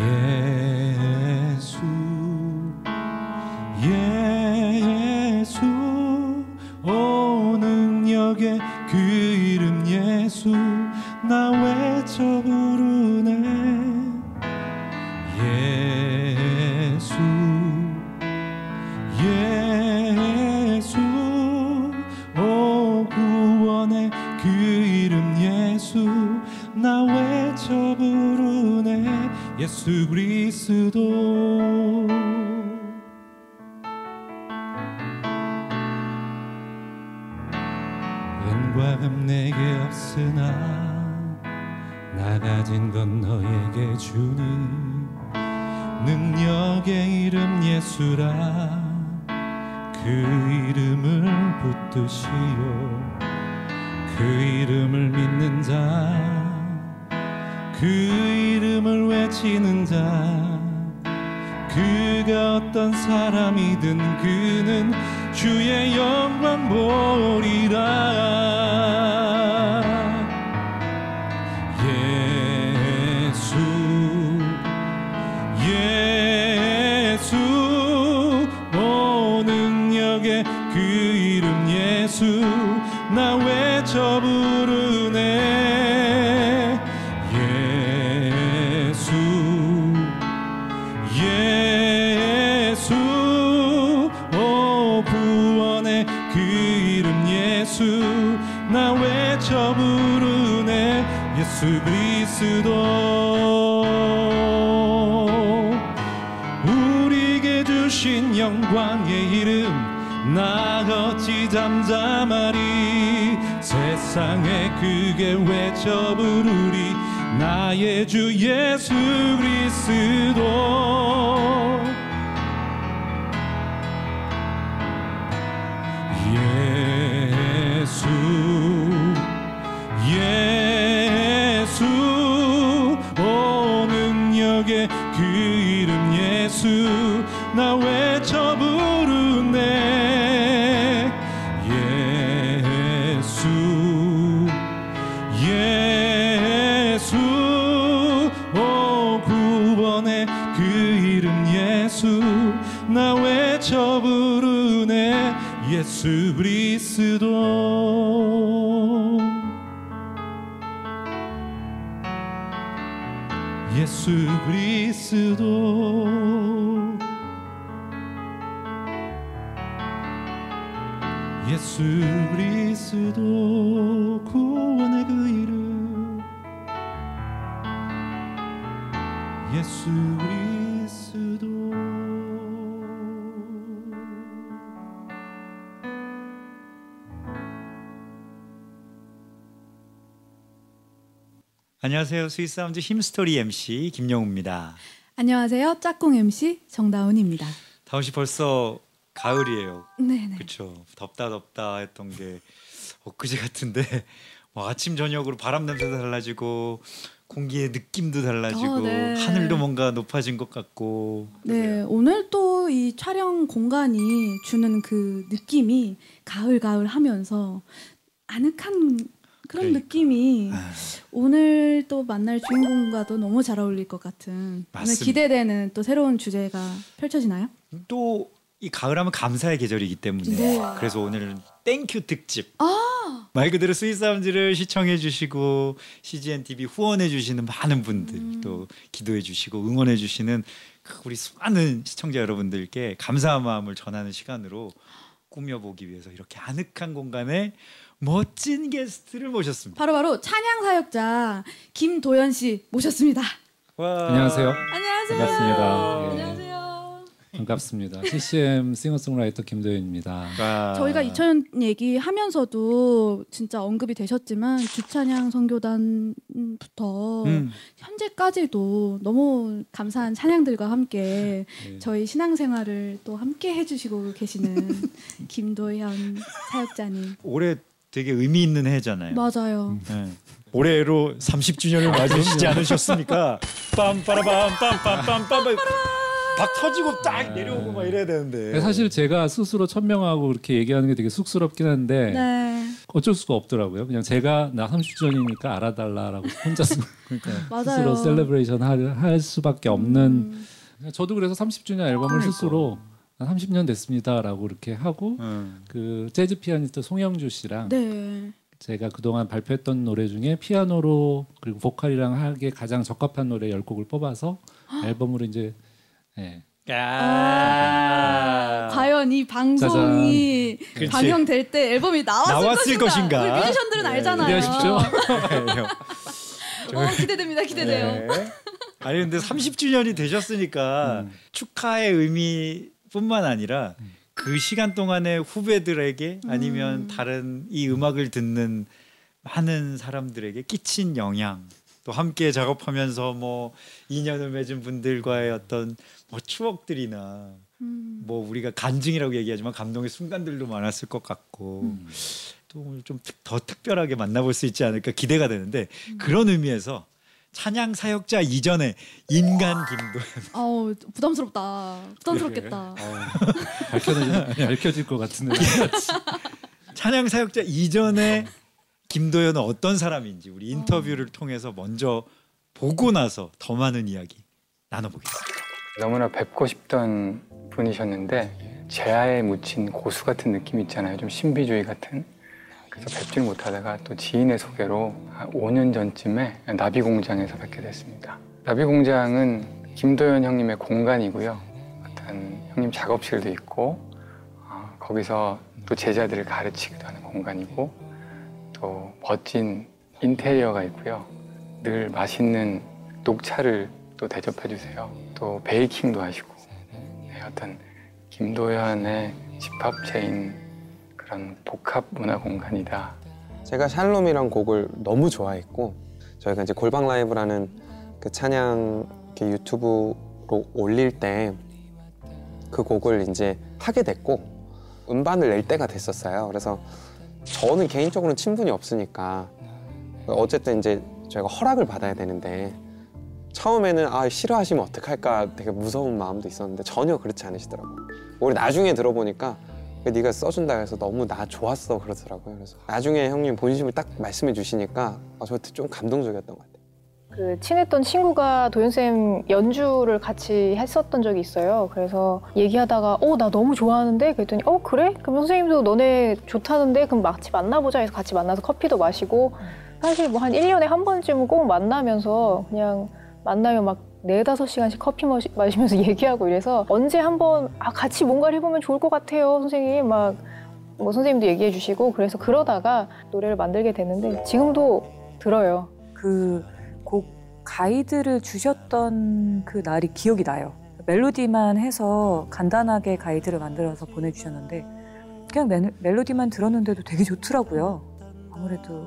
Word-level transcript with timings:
예 0.00 0.77
예수 29.88 30.06
그리스도. 30.10 32.08
금 39.00 39.26
내게 39.26 39.54
없으나 39.86 40.50
나 42.16 42.38
가진 42.38 42.90
건 42.90 43.20
너에게 43.20 43.96
주니. 43.96 44.42
능력의 46.04 47.22
이름 47.22 47.62
예수라. 47.62 48.82
그 50.02 50.08
이름을 50.08 51.22
붙드시오. 51.60 52.28
그 54.16 54.24
이름을 54.24 55.10
믿는 55.10 55.62
자 55.62 56.17
외치는 59.78 59.84
자. 59.86 60.58
그가 61.68 62.56
어떤 62.56 62.92
사람이든 62.92 63.98
그는 64.18 64.92
주의 65.32 65.96
영 65.96 66.37
구원의 150.08 150.26
그 150.56 150.62
이름 150.62 151.46
예수 151.48 152.20
나 152.88 153.14
외쳐 153.14 154.00
부르네. 154.00 155.34
예수 155.70 156.34
그리스도. 156.34 157.26
예수 163.76 164.10
그리스도. 164.46 166.08
예수 171.50 171.82
그리스도 172.32 173.77
예수 179.58 179.90
그리스도 180.18 181.48
안녕하세요. 191.80 192.28
Sweet 192.28 192.54
Sounds 192.54 192.78
Hymnstory 192.78 193.36
MC 193.38 193.90
김영우입니다. 193.92 194.76
안녕하세요. 195.16 195.78
짝꿍 195.80 196.14
MC 196.14 196.60
정다운입니다. 196.68 197.44
다운 197.84 198.04
씨 198.04 198.12
벌써 198.12 198.78
가을이에요. 199.14 199.86
네네. 199.98 200.36
그렇죠. 200.36 200.84
덥다 200.94 201.30
덥다 201.30 201.78
했던 201.78 202.10
게 202.10 202.38
엊그제 203.02 203.38
같은데 203.38 203.82
뭐 204.54 204.68
아침 204.68 204.94
저녁으로 204.94 205.36
바람 205.36 205.66
냄새도 205.66 205.98
달라지고 205.98 206.80
공기의 207.28 207.70
느낌도 207.70 208.22
달라지고 208.22 208.72
어, 208.72 208.80
네. 208.80 209.14
하늘도 209.14 209.56
뭔가 209.58 209.90
높아진 209.90 210.36
것 210.36 210.50
같고 210.50 211.28
네. 211.44 211.82
오늘 211.86 212.28
또 212.30 212.48
이 212.68 212.94
촬영 212.96 213.46
공간이 213.46 213.98
주는 214.44 214.82
그 214.82 215.24
느낌이 215.30 215.96
가을 216.26 216.60
가을 216.60 216.86
하면서 216.86 217.62
아늑한 218.26 218.56
그런 218.58 219.08
그러니까. 219.48 219.78
느낌이 219.78 220.50
아, 220.52 220.70
오늘 221.10 221.86
또 221.88 222.02
만날 222.02 222.38
주인공과도 222.46 223.16
너무 223.16 223.42
잘 223.42 223.58
어울릴 223.58 223.88
것 223.88 224.00
같은 224.00 224.66
오늘. 224.70 225.06
기대되는 225.06 225.70
또 225.72 225.82
새로운 225.82 226.18
주제가 226.18 226.58
펼쳐지나요? 226.98 227.48
또 227.88 228.28
이 228.60 228.70
가을하면 228.70 229.12
감사의 229.12 229.56
계절이기 229.56 229.94
때문에 229.96 230.30
네. 230.36 230.60
그래서 230.78 230.98
오늘 231.00 231.36
thank 231.62 231.90
you 231.90 232.06
특집 232.08 232.54
아, 232.58 232.64
말 233.38 233.52
그대로 233.52 233.72
Sweet 233.72 234.02
Sound를 234.02 234.56
시청해 234.56 234.96
주시고 234.96 235.76
CGN 236.02 236.42
TV 236.42 236.64
후원해 236.64 237.08
주시는 237.08 237.44
많은 237.44 237.82
분들 237.82 238.16
음. 238.16 238.40
또 238.42 238.66
기도해 238.90 239.20
주시고 239.20 239.60
응원해 239.60 239.94
주시는 239.94 240.42
그 240.82 241.02
우리 241.04 241.14
수많은 241.14 241.84
시청자 241.86 242.18
여러분들께 242.18 242.96
감사한 242.98 243.44
마음을 243.44 243.76
전하는 243.76 244.10
시간으로 244.10 244.72
꾸며보기 245.28 245.88
위해서 245.88 246.10
이렇게 246.10 246.36
아늑한 246.40 246.94
공간에 246.94 247.52
멋진 247.98 248.70
게스트를 248.70 249.28
모셨습니다. 249.28 249.78
바로 249.78 249.92
바로 249.92 250.20
찬양 250.20 250.62
사역자 250.62 251.44
김도현 251.74 252.32
씨 252.32 252.66
모셨습니다. 252.70 253.22
와. 253.76 254.08
안녕하세요. 254.08 254.48
안녕하세요. 254.48 255.18
반갑습니다. 255.18 256.02
예. 256.02 256.10
안녕하세요. 256.10 256.47
반갑습니다. 257.38 258.02
CCM 258.02 258.74
싱어송라이터 258.74 259.44
김도현입니다. 259.44 260.28
아. 260.38 260.74
저희가 260.76 261.04
2000년 261.04 261.62
얘기하면서도 261.62 263.26
진짜 263.30 263.62
언급이 263.62 263.94
되셨지만 263.94 264.58
주찬양 264.58 265.30
선교단부터 265.30 267.24
음. 267.24 267.50
현재까지도 267.76 268.98
너무 269.02 269.62
감사한 269.70 270.14
찬양들과 270.14 270.68
함께 270.68 271.46
네. 271.64 271.78
저희 271.78 272.06
신앙생활을 272.06 272.98
또 273.04 273.16
함께 273.16 273.54
해주시고 273.54 274.14
계시는 274.14 274.68
김도현 275.28 276.16
사역자님 276.50 277.16
올해 277.22 277.56
되게 277.92 278.10
의미 278.12 278.42
있는 278.42 278.66
해잖아요. 278.66 279.14
맞아요. 279.14 279.78
네. 279.88 280.10
올해로 280.50 281.14
30주년을 281.18 281.90
맞으시지 281.90 282.46
않으셨습니까? 282.46 283.38
빰빠라밤 283.72 284.48
빰빰빰빰 284.50 286.07
막 286.38 286.54
터지고 286.60 287.02
딱 287.02 287.34
내려오고 287.34 287.72
막 287.72 287.84
이래야 287.84 288.06
되는데 288.06 288.60
사실 288.60 288.88
제가 288.90 289.28
스스로 289.28 289.66
천명하고 289.66 290.28
그렇게 290.28 290.54
얘기하는 290.54 290.88
게 290.88 290.94
되게 290.94 291.08
쑥스럽긴 291.08 291.66
한데 291.66 292.12
네, 292.12 292.68
어쩔 292.88 293.14
수가 293.14 293.34
없더라고요. 293.34 293.86
그냥 293.86 294.02
제가 294.02 294.50
나 294.54 294.68
30주년이니까 294.68 295.46
알아달라라고 295.46 296.26
혼자서 296.44 296.80
맞아요. 297.50 297.64
스스로 297.64 297.94
celebration 297.96 298.62
할, 298.62 298.86
할 298.96 299.20
수밖에 299.20 299.68
없는 299.68 300.00
음, 300.82 300.90
저도 300.92 301.14
그래서 301.14 301.34
30주년 301.34 301.80
앨범을 301.88 302.08
그러니까. 302.08 302.30
스스로 302.32 302.78
한 303.18 303.36
30년 303.36 303.66
됐습니다라고 303.66 304.46
이렇게 304.46 304.72
하고 304.74 305.16
음. 305.18 305.62
그 305.68 306.08
재즈 306.12 306.38
피아니스트 306.38 306.82
송영주 306.82 307.28
씨랑 307.30 307.68
네. 307.68 308.32
제가 308.60 308.88
그동안 308.88 309.28
발표했던 309.28 309.84
노래 309.84 310.06
중에 310.08 310.36
피아노로 310.36 311.26
그리고 311.40 311.58
보컬이랑 311.58 312.14
하기에 312.20 312.50
가장 312.50 312.82
적합한 312.82 313.28
노래 313.28 313.50
10곡을 313.50 313.88
뽑아서 313.88 314.38
앨범으로 314.84 315.24
이제 315.24 315.54
예. 316.18 316.42
아. 316.70 318.68
과연 318.72 319.10
이 319.12 319.26
방송이 319.26 320.58
그치. 320.74 320.90
방영될 320.90 321.50
때 321.50 321.72
앨범이 321.72 322.02
나왔을, 322.02 322.32
나왔을 322.34 322.78
것인가? 322.78 323.22
우리 323.22 323.30
뮤지션들은 323.40 323.82
네, 323.84 323.88
알잖아요. 323.88 324.40
기대하십시오. 324.40 324.78
어, 326.78 326.90
기대됩니다. 326.96 327.42
기대돼요. 327.42 328.06
네. 328.06 328.32
아니 328.80 329.00
근데 329.00 329.18
30주년이 329.18 329.96
되셨으니까 329.96 331.04
음. 331.06 331.12
축하의 331.32 331.92
의미뿐만 331.92 333.24
아니라 333.24 333.74
그 334.14 334.36
시간 334.38 334.74
동안에 334.74 335.18
후배들에게 335.18 336.20
아니면 336.28 336.82
음. 336.82 336.88
다른 336.88 337.46
이 337.50 337.68
음악을 337.68 338.10
듣는 338.10 338.66
많은 339.22 339.78
사람들에게 339.78 340.42
끼친 340.42 340.96
영향 340.96 341.48
또 341.84 341.92
함께 341.92 342.32
작업하면서 342.32 343.14
뭐 343.14 343.54
인연을 343.88 344.30
맺은 344.30 344.60
분들과의 344.60 345.30
어떤 345.30 345.76
뭐 346.10 346.20
추억들이나 346.20 347.34
음. 347.60 348.02
뭐 348.06 348.26
우리가 348.28 348.50
간증이라고 348.52 349.14
얘기하지만 349.16 349.52
감동의 349.52 349.90
순간들도 349.90 350.46
많았을 350.46 350.88
것 350.88 351.02
같고 351.02 351.62
음. 351.62 351.88
또좀 352.48 353.00
더 353.24 353.38
특별하게 353.38 353.94
만나볼 353.94 354.32
수 354.32 354.46
있지 354.46 354.64
않을까 354.64 354.92
기대가 354.92 355.28
되는데 355.28 355.68
그런 355.98 356.28
의미에서 356.28 356.86
찬양 357.32 357.74
사역자 357.74 358.22
이전에 358.22 358.74
인간 359.10 359.64
김도현 359.68 360.04
아우 360.32 360.74
부담스럽다. 360.94 361.82
부담스럽겠다. 361.96 362.74
밝혀질, 363.70 364.12
밝혀질 364.48 364.86
것 364.86 364.96
같은데 364.98 365.34
찬양 366.74 367.08
사역자 367.08 367.42
이전에 367.42 368.26
김도현은 368.88 369.40
어떤 369.40 369.76
사람인지 369.76 370.30
우리 370.30 370.48
인터뷰를 370.48 371.06
통해서 371.06 371.52
먼저 371.52 372.06
보고 372.54 372.90
나서 372.92 373.30
더 373.38 373.54
많은 373.54 373.88
이야기 373.88 374.16
나눠보겠습니다. 374.70 375.57
너무나 375.78 376.08
뵙고 376.08 376.46
싶던 376.46 377.22
분이셨는데 377.50 378.66
제아에 378.66 379.22
묻힌 379.22 379.70
고수 379.70 380.04
같은 380.04 380.32
느낌 380.32 380.58
있잖아요. 380.60 380.96
좀 380.96 381.08
신비주의 381.08 381.64
같은. 381.64 382.04
그래서 382.68 382.98
뵙질 382.98 383.22
못하다가 383.22 383.78
또 383.84 383.94
지인의 383.94 384.38
소개로 384.38 384.92
한 385.12 385.30
5년 385.30 385.72
전쯤에 385.72 386.34
나비공장에서 386.56 387.36
뵙게 387.36 387.60
됐습니다. 387.60 388.18
나비공장은 388.44 389.74
김도현 389.76 390.24
형님의 390.24 390.56
공간이고요. 390.56 391.38
어떤 391.84 392.42
형님 392.54 392.72
작업실도 392.72 393.28
있고 393.30 393.78
어, 394.48 394.70
거기서 394.80 395.38
또 395.64 395.76
제자들을 395.76 396.24
가르치기도 396.24 396.86
하는 396.88 397.02
공간이고 397.02 397.72
또 398.52 398.92
멋진 399.00 399.68
인테리어가 400.02 400.64
있고요. 400.64 401.06
늘 401.62 401.88
맛있는 401.88 402.62
녹차를 403.04 403.77
또 403.98 404.08
대접해 404.08 404.48
주세요. 404.48 404.90
또 405.14 405.40
베이킹도 405.44 406.00
하시고 406.00 406.32
네, 407.08 407.20
어떤 407.26 407.58
김도현의 408.08 409.12
집합체인 409.38 410.34
그런 410.96 411.36
복합 411.44 411.84
문화 411.90 412.18
공간이다. 412.18 412.94
제가 413.44 413.68
샬롬이란 413.68 414.30
곡을 414.30 414.68
너무 414.76 415.10
좋아했고 415.10 415.74
저희가 416.20 416.42
이제 416.44 416.54
골방 416.54 416.86
라이브라는 416.86 417.50
그 418.00 418.10
찬양 418.10 418.88
유튜브로 419.20 419.94
올릴 420.54 420.92
때 420.98 421.34
그 422.50 422.62
곡을 422.62 423.08
이제 423.08 423.38
하게 423.58 423.82
됐고 423.82 424.20
음반을 424.90 425.30
낼 425.30 425.46
때가 425.46 425.66
됐었어요. 425.66 426.28
그래서 426.28 426.58
저는 427.24 427.68
개인적으로는 427.68 428.16
친분이 428.16 428.50
없으니까 428.50 429.28
어쨌든 430.06 430.58
이제 430.58 430.82
저희가 431.10 431.28
허락을 431.28 431.66
받아야 431.66 431.92
되는데 431.94 432.54
처음에는 433.42 433.86
아 433.86 434.08
싫어하시면 434.08 434.64
어떡할까 434.64 435.36
되게 435.36 435.52
무서운 435.52 435.96
마음도 435.96 436.26
있었는데 436.26 436.64
전혀 436.64 436.96
그렇지 436.96 437.24
않으시더라고요. 437.24 437.76
오히려 438.18 438.40
나중에 438.40 438.74
들어보니까 438.74 439.36
네가 439.84 440.10
써준다 440.10 440.58
해서 440.58 440.76
너무 440.76 441.06
나 441.06 441.24
좋았어 441.24 441.78
그러더라고요. 441.78 442.34
그래서 442.34 442.56
나중에 442.66 443.08
형님 443.08 443.36
본심을 443.36 443.70
딱 443.72 443.86
말씀해 443.98 444.32
주시니까 444.32 444.98
아, 445.20 445.24
저한테 445.24 445.52
좀 445.52 445.68
감동적이었던 445.68 446.36
것 446.36 446.42
같아요. 446.42 446.58
그 447.10 447.40
친했던 447.40 447.82
친구가 447.82 448.48
도현쌤 448.48 449.22
연주를 449.30 450.00
같이 450.00 450.56
했었던 450.56 451.00
적이 451.02 451.20
있어요. 451.20 451.70
그래서 451.72 452.20
얘기하다가 452.34 452.98
어 453.00 453.16
나 453.16 453.30
너무 453.30 453.54
좋아하는데 453.54 454.14
그랬더니 454.14 454.42
어 454.46 454.60
그래? 454.64 454.94
그럼 455.00 455.18
선생님도 455.18 455.62
너네 455.62 456.16
좋다는데 456.26 456.86
그럼 456.86 457.04
같이 457.04 457.30
만나보자 457.30 457.78
해서 457.78 457.92
같이 457.92 458.14
만나서 458.14 458.42
커피도 458.42 458.78
마시고 458.78 459.30
사실 459.80 460.08
뭐한 460.08 460.32
1년에 460.32 460.62
한 460.66 460.84
번쯤은 460.84 461.28
꼭 461.28 461.46
만나면서 461.46 462.46
그냥 462.50 462.88
만나면 463.28 463.64
막 463.64 463.78
네다섯 464.02 464.48
시간씩 464.48 464.78
커피 464.78 465.06
마시, 465.06 465.28
마시면서 465.36 465.76
얘기하고 465.84 466.28
이래서 466.28 466.64
언제 466.68 466.98
한번 466.98 467.48
아 467.58 467.70
같이 467.70 468.04
뭔가를 468.04 468.36
해보면 468.38 468.60
좋을 468.60 468.78
것 468.78 468.88
같아요 468.90 469.40
선생님 469.40 469.88
막 469.88 470.14
뭐 470.78 470.92
선생님도 470.92 471.26
얘기해 471.26 471.50
주시고 471.50 471.92
그래서 471.92 472.18
그러다가 472.18 472.88
노래를 473.10 473.34
만들게 473.36 473.72
됐는데 473.72 474.22
지금도 474.24 474.84
들어요. 475.18 475.68
그 475.92 476.44
곡 476.84 477.04
가이드를 477.44 478.22
주셨던 478.22 479.44
그 479.44 479.60
날이 479.62 479.88
기억이 479.92 480.24
나요. 480.24 480.54
멜로디만 480.86 481.58
해서 481.58 482.26
간단하게 482.30 482.96
가이드를 482.96 483.38
만들어서 483.38 483.84
보내주셨는데 483.84 484.64
그냥 485.30 485.48
멜, 485.48 485.70
멜로디만 485.80 486.30
들었는데도 486.30 486.82
되게 486.82 487.04
좋더라고요. 487.04 487.82
아무래도 488.30 488.86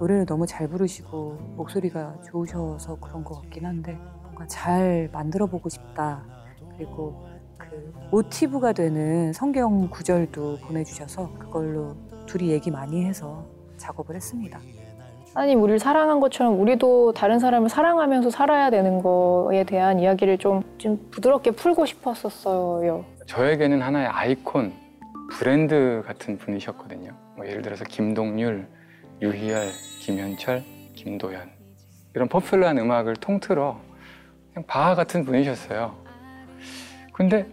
노래를 0.00 0.24
너무 0.24 0.46
잘 0.46 0.66
부르시고 0.66 1.36
목소리가 1.56 2.14
좋으셔서 2.30 2.98
그런 3.00 3.22
것 3.22 3.42
같긴 3.42 3.66
한데 3.66 3.98
뭔가 4.22 4.46
잘 4.46 5.10
만들어 5.12 5.44
보고 5.46 5.68
싶다. 5.68 6.24
그리고 6.74 7.26
그 7.58 7.92
모티브가 8.10 8.72
되는 8.72 9.34
성경 9.34 9.90
구절도 9.90 10.60
보내주셔서 10.62 11.34
그걸로 11.38 11.96
둘이 12.24 12.48
얘기 12.48 12.70
많이 12.70 13.04
해서 13.04 13.44
작업을 13.76 14.16
했습니다. 14.16 14.58
하나님 15.34 15.62
우리를 15.62 15.78
사랑한 15.78 16.18
것처럼 16.18 16.58
우리도 16.58 17.12
다른 17.12 17.38
사람을 17.38 17.68
사랑하면서 17.68 18.30
살아야 18.30 18.70
되는 18.70 19.02
거에 19.02 19.64
대한 19.64 20.00
이야기를 20.00 20.38
좀, 20.38 20.62
좀 20.78 21.08
부드럽게 21.10 21.50
풀고 21.50 21.84
싶었었어요. 21.84 23.04
저에게는 23.26 23.82
하나의 23.82 24.06
아이콘, 24.06 24.72
브랜드 25.30 26.02
같은 26.06 26.38
분이셨거든요. 26.38 27.12
뭐 27.36 27.46
예를 27.46 27.60
들어서 27.62 27.84
김동률, 27.84 28.66
유희열, 29.22 29.68
김현철, 30.10 30.64
김도현 30.94 31.48
이런 32.14 32.28
퍼퓰러한 32.28 32.78
음악을 32.78 33.14
통틀어 33.16 33.80
그냥 34.52 34.66
바하 34.66 34.94
같은 34.96 35.24
분이셨어요. 35.24 35.94
근데 37.12 37.46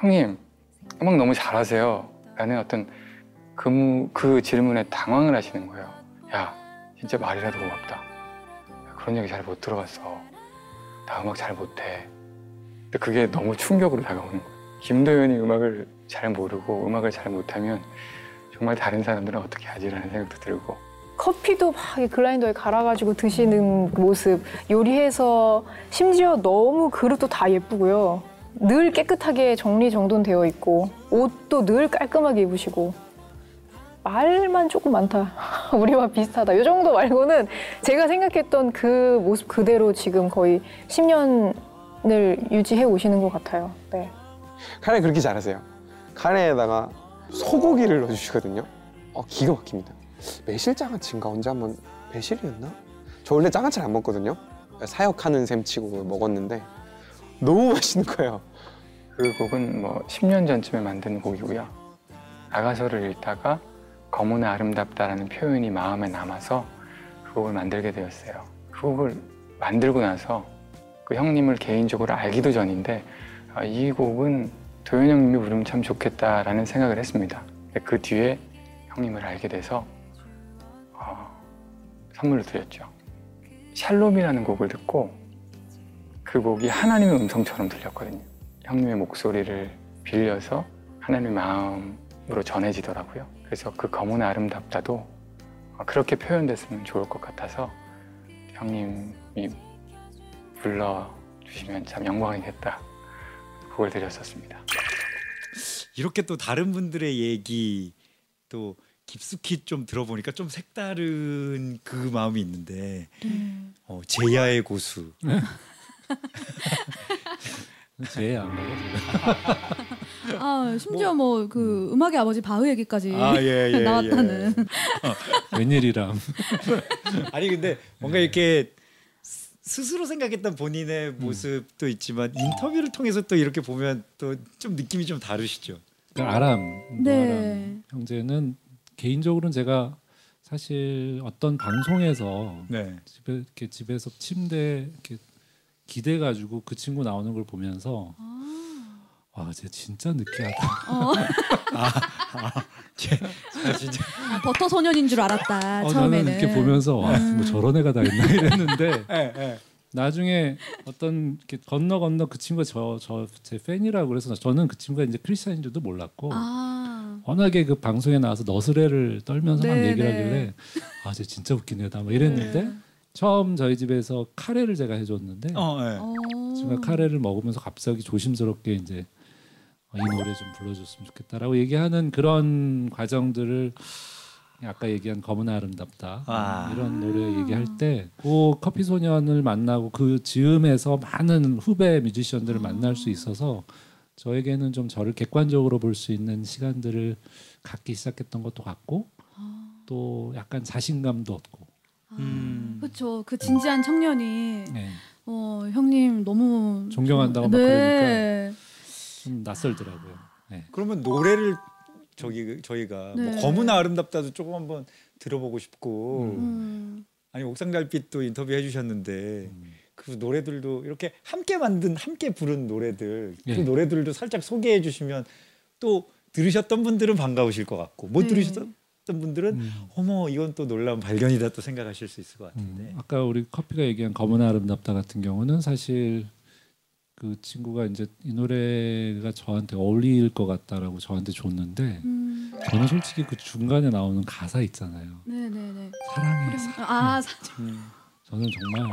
형님 0.00 0.38
음악 1.02 1.16
너무 1.16 1.34
잘하세요. 1.34 2.08
라는 2.36 2.58
어떤 2.58 2.88
그, 3.54 3.68
무- 3.68 4.08
그 4.14 4.40
질문에 4.40 4.84
당황을 4.84 5.34
하시는 5.34 5.66
거예요. 5.66 5.92
야 6.32 6.54
진짜 6.98 7.18
말이라도 7.18 7.58
고맙다. 7.58 8.00
그런 8.96 9.16
얘기 9.18 9.28
잘 9.28 9.42
못 9.42 9.60
들어봤어. 9.60 10.00
나 11.06 11.22
음악 11.22 11.36
잘 11.36 11.52
못해. 11.54 12.06
근데 12.84 12.98
그게 12.98 13.30
너무 13.30 13.54
충격으로 13.56 14.02
다가오는 14.02 14.38
거예요. 14.38 14.58
김도현이 14.80 15.38
음악을 15.40 15.86
잘 16.06 16.30
모르고 16.30 16.86
음악을 16.86 17.10
잘 17.10 17.30
못하면 17.30 17.82
정말 18.54 18.76
다른 18.76 19.02
사람들은 19.02 19.38
어떻게 19.40 19.66
하지라는 19.68 20.08
생각도 20.10 20.38
들고 20.40 20.76
커피도 21.18 21.72
막이 21.72 22.08
글라인더에 22.08 22.52
갈아가지고 22.52 23.14
드시는 23.14 23.90
모습, 23.92 24.40
요리해서 24.70 25.64
심지어 25.90 26.36
너무 26.36 26.88
그릇도 26.90 27.26
다 27.26 27.50
예쁘고요. 27.50 28.22
늘 28.60 28.92
깨끗하게 28.92 29.56
정리정돈되어 29.56 30.46
있고 30.46 30.90
옷도 31.10 31.64
늘 31.64 31.88
깔끔하게 31.88 32.42
입으시고 32.42 32.94
말만 34.04 34.68
조금 34.68 34.92
많다. 34.92 35.32
우리와 35.76 36.06
비슷하다. 36.06 36.54
이 36.54 36.64
정도 36.64 36.92
말고는 36.94 37.46
제가 37.82 38.08
생각했던 38.08 38.72
그 38.72 39.20
모습 39.22 39.48
그대로 39.48 39.92
지금 39.92 40.28
거의 40.28 40.62
10년을 40.86 42.50
유지해 42.50 42.84
오시는 42.84 43.20
것 43.20 43.30
같아요. 43.30 43.72
네. 43.92 44.08
카레 44.80 45.00
그렇게 45.00 45.20
잘하세요. 45.20 45.60
카레에다가 46.14 46.88
소고기를 47.30 48.00
넣어주시거든요. 48.00 48.64
어, 49.14 49.24
기가 49.26 49.52
막힙니다. 49.52 49.97
매실장아찌인가 50.46 51.28
언제 51.28 51.50
한번 51.50 51.76
매실이었나? 52.12 52.72
저 53.24 53.34
원래 53.34 53.50
장아찌를 53.50 53.84
안 53.84 53.92
먹거든요. 53.92 54.36
사역하는 54.84 55.46
셈 55.46 55.64
치고 55.64 56.04
먹었는데 56.04 56.62
너무 57.40 57.72
맛있는 57.74 58.06
거예요. 58.06 58.40
그 59.16 59.36
곡은 59.36 59.82
뭐 59.82 60.02
10년 60.06 60.46
전쯤에 60.46 60.80
만든 60.80 61.20
곡이고요. 61.20 61.66
아가서를 62.50 63.10
읽다가 63.10 63.60
검은 64.10 64.44
아름답다라는 64.44 65.28
표현이 65.28 65.70
마음에 65.70 66.08
남아서 66.08 66.64
그 67.24 67.34
곡을 67.34 67.52
만들게 67.52 67.92
되었어요. 67.92 68.44
그 68.70 68.82
곡을 68.82 69.16
만들고 69.58 70.00
나서 70.00 70.46
그 71.04 71.14
형님을 71.14 71.56
개인적으로 71.56 72.14
알기도 72.14 72.52
전인데 72.52 73.02
아, 73.54 73.64
이 73.64 73.90
곡은 73.90 74.50
도현 74.84 75.10
형님이 75.10 75.38
부르면 75.38 75.64
참 75.64 75.82
좋겠다라는 75.82 76.64
생각을 76.64 76.98
했습니다. 76.98 77.42
그 77.84 78.00
뒤에 78.00 78.38
형님을 78.94 79.24
알게 79.24 79.48
돼서 79.48 79.78
어, 79.78 79.97
선물을 82.18 82.44
드렸죠. 82.44 82.92
샬롬이라는 83.74 84.44
곡을 84.44 84.68
듣고 84.68 85.16
그 86.24 86.40
곡이 86.40 86.68
하나님의 86.68 87.16
음성처럼 87.16 87.68
들렸거든요. 87.68 88.20
형님의 88.64 88.96
목소리를 88.96 89.70
빌려서 90.02 90.66
하나님의 91.00 91.32
마음으로 91.32 92.42
전해지더라고요. 92.44 93.26
그래서 93.44 93.72
그 93.76 93.88
검은 93.88 94.20
아름답다도 94.20 94.94
어, 95.78 95.84
그렇게 95.86 96.16
표현됐으면 96.16 96.84
좋을 96.84 97.08
것 97.08 97.20
같아서 97.20 97.70
형님이 98.54 99.48
불러주시면 100.60 101.86
참 101.86 102.04
영광이겠다. 102.04 102.80
그걸 103.70 103.90
드렸었습니다. 103.90 104.58
이렇게 105.96 106.22
또 106.22 106.36
다른 106.36 106.72
분들의 106.72 107.20
얘기 107.20 107.94
또 108.48 108.76
깊숙이 109.18 109.64
좀 109.64 109.86
들어보니까 109.86 110.32
좀 110.32 110.48
색다른 110.50 111.78
그 111.82 111.96
마음이 111.96 112.40
있는데 112.42 113.08
어, 113.86 114.02
제야의 114.06 114.60
고수 114.62 115.12
먹어. 117.96 118.52
아 120.38 120.76
심지어 120.78 121.14
뭐그 121.14 121.90
음악의 121.92 122.18
아버지 122.18 122.40
바흐 122.42 122.68
얘기까지 122.68 123.12
아, 123.14 123.34
예, 123.42 123.72
예, 123.74 123.78
나왔다는. 123.80 124.54
웬일이람. 125.56 126.20
아니 127.32 127.48
근데 127.48 127.78
뭔가 127.98 128.18
이렇게 128.18 128.72
스- 129.22 129.50
스스로 129.62 130.04
생각했던 130.06 130.54
본인의 130.54 131.12
모습도 131.12 131.88
있지만 131.88 132.32
인터뷰를 132.36 132.92
통해서 132.92 133.22
또 133.22 133.36
이렇게 133.36 133.60
보면 133.62 134.04
또 134.18 134.34
좀 134.58 134.76
느낌이 134.76 135.06
좀 135.06 135.18
다르시죠. 135.18 135.78
그러니까 136.12 136.36
아람, 136.36 136.60
네. 137.02 137.14
노아람 137.26 137.84
형제는 137.90 138.56
개인적으로는 138.98 139.52
제가 139.52 139.96
사실 140.42 141.20
어떤 141.24 141.56
방송에서 141.56 142.64
네. 142.68 142.96
집에 143.06 143.32
이렇게 143.34 143.70
집에서 143.70 144.10
침대 144.18 144.90
이렇게 144.92 145.16
기대 145.86 146.18
가지고 146.18 146.62
그 146.64 146.74
친구 146.74 147.02
나오는 147.02 147.32
걸 147.32 147.44
보면서 147.44 148.14
와, 149.32 149.52
쟤 149.52 149.68
진짜 149.68 150.12
느끼하다. 150.12 150.92
어, 150.92 151.12
아, 151.74 152.50
진짜 153.76 154.04
아, 154.32 154.40
버터 154.42 154.68
소년인 154.68 155.06
줄 155.06 155.20
알았다 155.20 155.84
어, 155.84 155.88
처음에는. 155.90 156.24
나는 156.24 156.40
이렇게 156.40 156.54
보면서 156.54 156.96
와, 156.96 157.16
뭐 157.16 157.44
저런 157.44 157.76
애가 157.76 157.92
다 157.92 158.02
있나 158.02 158.24
이랬는데 158.24 159.04
예, 159.10 159.32
예. 159.36 159.58
나중에 159.92 160.56
어떤 160.84 161.38
이렇게 161.38 161.56
건너 161.66 161.98
건너 161.98 162.26
그 162.26 162.36
친구가 162.38 162.64
저 162.64 162.98
저 163.00 163.26
제 163.42 163.58
팬이라고 163.58 164.08
그래서 164.08 164.34
저는 164.34 164.68
그 164.68 164.76
친구가 164.76 165.04
이제 165.04 165.18
크리스찬인 165.22 165.62
줄도 165.62 165.80
몰랐고 165.80 166.30
아, 166.32 167.20
워낙에 167.24 167.64
그 167.64 167.74
방송에 167.76 168.18
나와서 168.18 168.44
너스레를 168.46 169.22
떨면서 169.24 169.66
막 169.66 169.74
네, 169.74 169.88
얘기를 169.90 170.10
네. 170.10 170.16
하길래 170.16 170.54
아, 171.04 171.12
쟤 171.12 171.24
진짜 171.24 171.54
웃긴 171.54 171.80
애다. 171.80 172.02
뭐 172.02 172.12
이랬는데 172.12 172.70
처음 173.14 173.56
저희 173.56 173.76
집에서 173.76 174.26
카레를 174.36 174.74
제가 174.74 174.94
해줬는데 174.94 175.54
어, 175.56 175.78
예. 175.80 175.98
어. 176.00 176.54
제가 176.54 176.80
카레를 176.80 177.18
먹으면서 177.18 177.60
갑자기 177.60 178.02
조심스럽게 178.02 178.74
이제 178.74 179.06
어, 179.90 179.96
이 179.96 180.00
노래 180.16 180.34
좀 180.34 180.52
불러줬으면 180.58 181.06
좋겠다라고 181.06 181.56
얘기하는 181.58 182.10
그런 182.10 182.90
과정들을 182.90 183.72
아까 184.64 184.88
얘기한 184.90 185.20
검은 185.20 185.48
아름답다 185.48 186.24
아. 186.26 186.70
이런 186.74 186.98
노래 186.98 187.40
얘기할 187.40 187.64
때그 187.78 188.54
커피 188.60 188.82
소년을 188.82 189.42
만나고 189.42 189.90
그 189.90 190.20
즈음에서 190.22 190.96
많은 190.96 191.58
후배 191.58 192.00
뮤지션들을 192.00 192.60
만날 192.60 192.96
수 192.96 193.08
있어서 193.10 193.62
저에게는 194.16 194.72
좀 194.72 194.88
저를 194.88 195.12
객관적으로 195.12 195.78
볼 195.78 195.94
수 195.94 196.12
있는 196.12 196.42
시간들을 196.42 197.16
갖기 197.62 197.94
시작했던 197.94 198.42
것도 198.42 198.64
같고 198.64 199.08
또 199.86 200.32
약간 200.34 200.64
자신감도 200.64 201.34
얻고 201.34 201.66
음. 202.18 202.78
그렇죠. 202.80 203.22
그 203.24 203.36
진지한 203.38 203.82
청년이 203.82 204.64
네, 204.72 204.90
어, 205.26 205.68
형님 205.72 206.24
너무 206.24 206.88
존경한다고 206.90 207.48
막 207.48 207.58
네. 207.58 208.52
좀 209.22 209.42
낯설더라고요. 209.44 210.14
네. 210.50 210.64
그러면 210.72 211.02
노래를 211.02 211.56
저기 212.18 212.60
저희가 212.62 213.14
네. 213.16 213.22
뭐 213.22 213.40
검은 213.40 213.70
아름답다도 213.70 214.32
조금 214.32 214.54
한번 214.54 214.84
들어보고 215.18 215.58
싶고 215.58 216.22
음. 216.24 217.06
아니 217.32 217.44
옥상달빛도 217.44 218.22
인터뷰 218.22 218.52
해 218.52 218.62
주셨는데 218.62 219.50
그 219.94 220.12
노래들도 220.12 220.84
이렇게 220.84 221.12
함께 221.22 221.56
만든 221.56 221.96
함께 221.96 222.30
부른 222.30 222.66
노래들 222.66 223.36
그 223.44 223.50
예. 223.50 223.56
노래들도 223.62 224.12
살짝 224.12 224.42
소개해 224.42 224.80
주시면 224.82 225.24
또 225.80 226.08
들으셨던 226.32 226.82
분들은 226.82 227.14
반가우실 227.14 227.64
것 227.64 227.76
같고 227.76 228.08
못 228.08 228.22
네. 228.22 228.28
들으셨던 228.28 228.74
분들은 229.06 229.60
음. 229.60 229.72
어머 229.94 230.28
이건 230.28 230.54
또 230.54 230.66
놀라운 230.66 231.00
발견이다 231.00 231.50
또 231.50 231.62
생각하실 231.62 232.08
수 232.08 232.20
있을 232.20 232.38
것 232.38 232.44
음, 232.44 232.48
같은데 232.48 232.94
아까 232.96 233.22
우리 233.22 233.46
커피가 233.50 233.82
얘기한 233.82 234.14
검은 234.14 234.42
아름답다 234.42 234.92
같은 234.92 235.22
경우는 235.22 235.60
사실 235.60 236.26
그 237.20 237.34
친구가 237.42 237.86
이제 237.86 238.06
이 238.24 238.32
노래가 238.32 239.32
저한테 239.32 239.74
어울릴 239.74 240.30
것 240.30 240.46
같다라고 240.46 241.00
저한테 241.00 241.32
줬는데 241.32 242.00
음. 242.04 242.52
저는 242.70 242.86
솔직히 242.86 243.24
그 243.24 243.36
중간에 243.36 243.90
나오는 243.90 244.22
가사 244.24 244.60
있잖아요. 244.62 245.20
네네네. 245.24 245.90
사랑해. 246.14 246.58
사- 246.58 246.72
아, 246.86 247.20
사- 247.20 247.30
저는 248.28 248.46
정말 248.52 248.92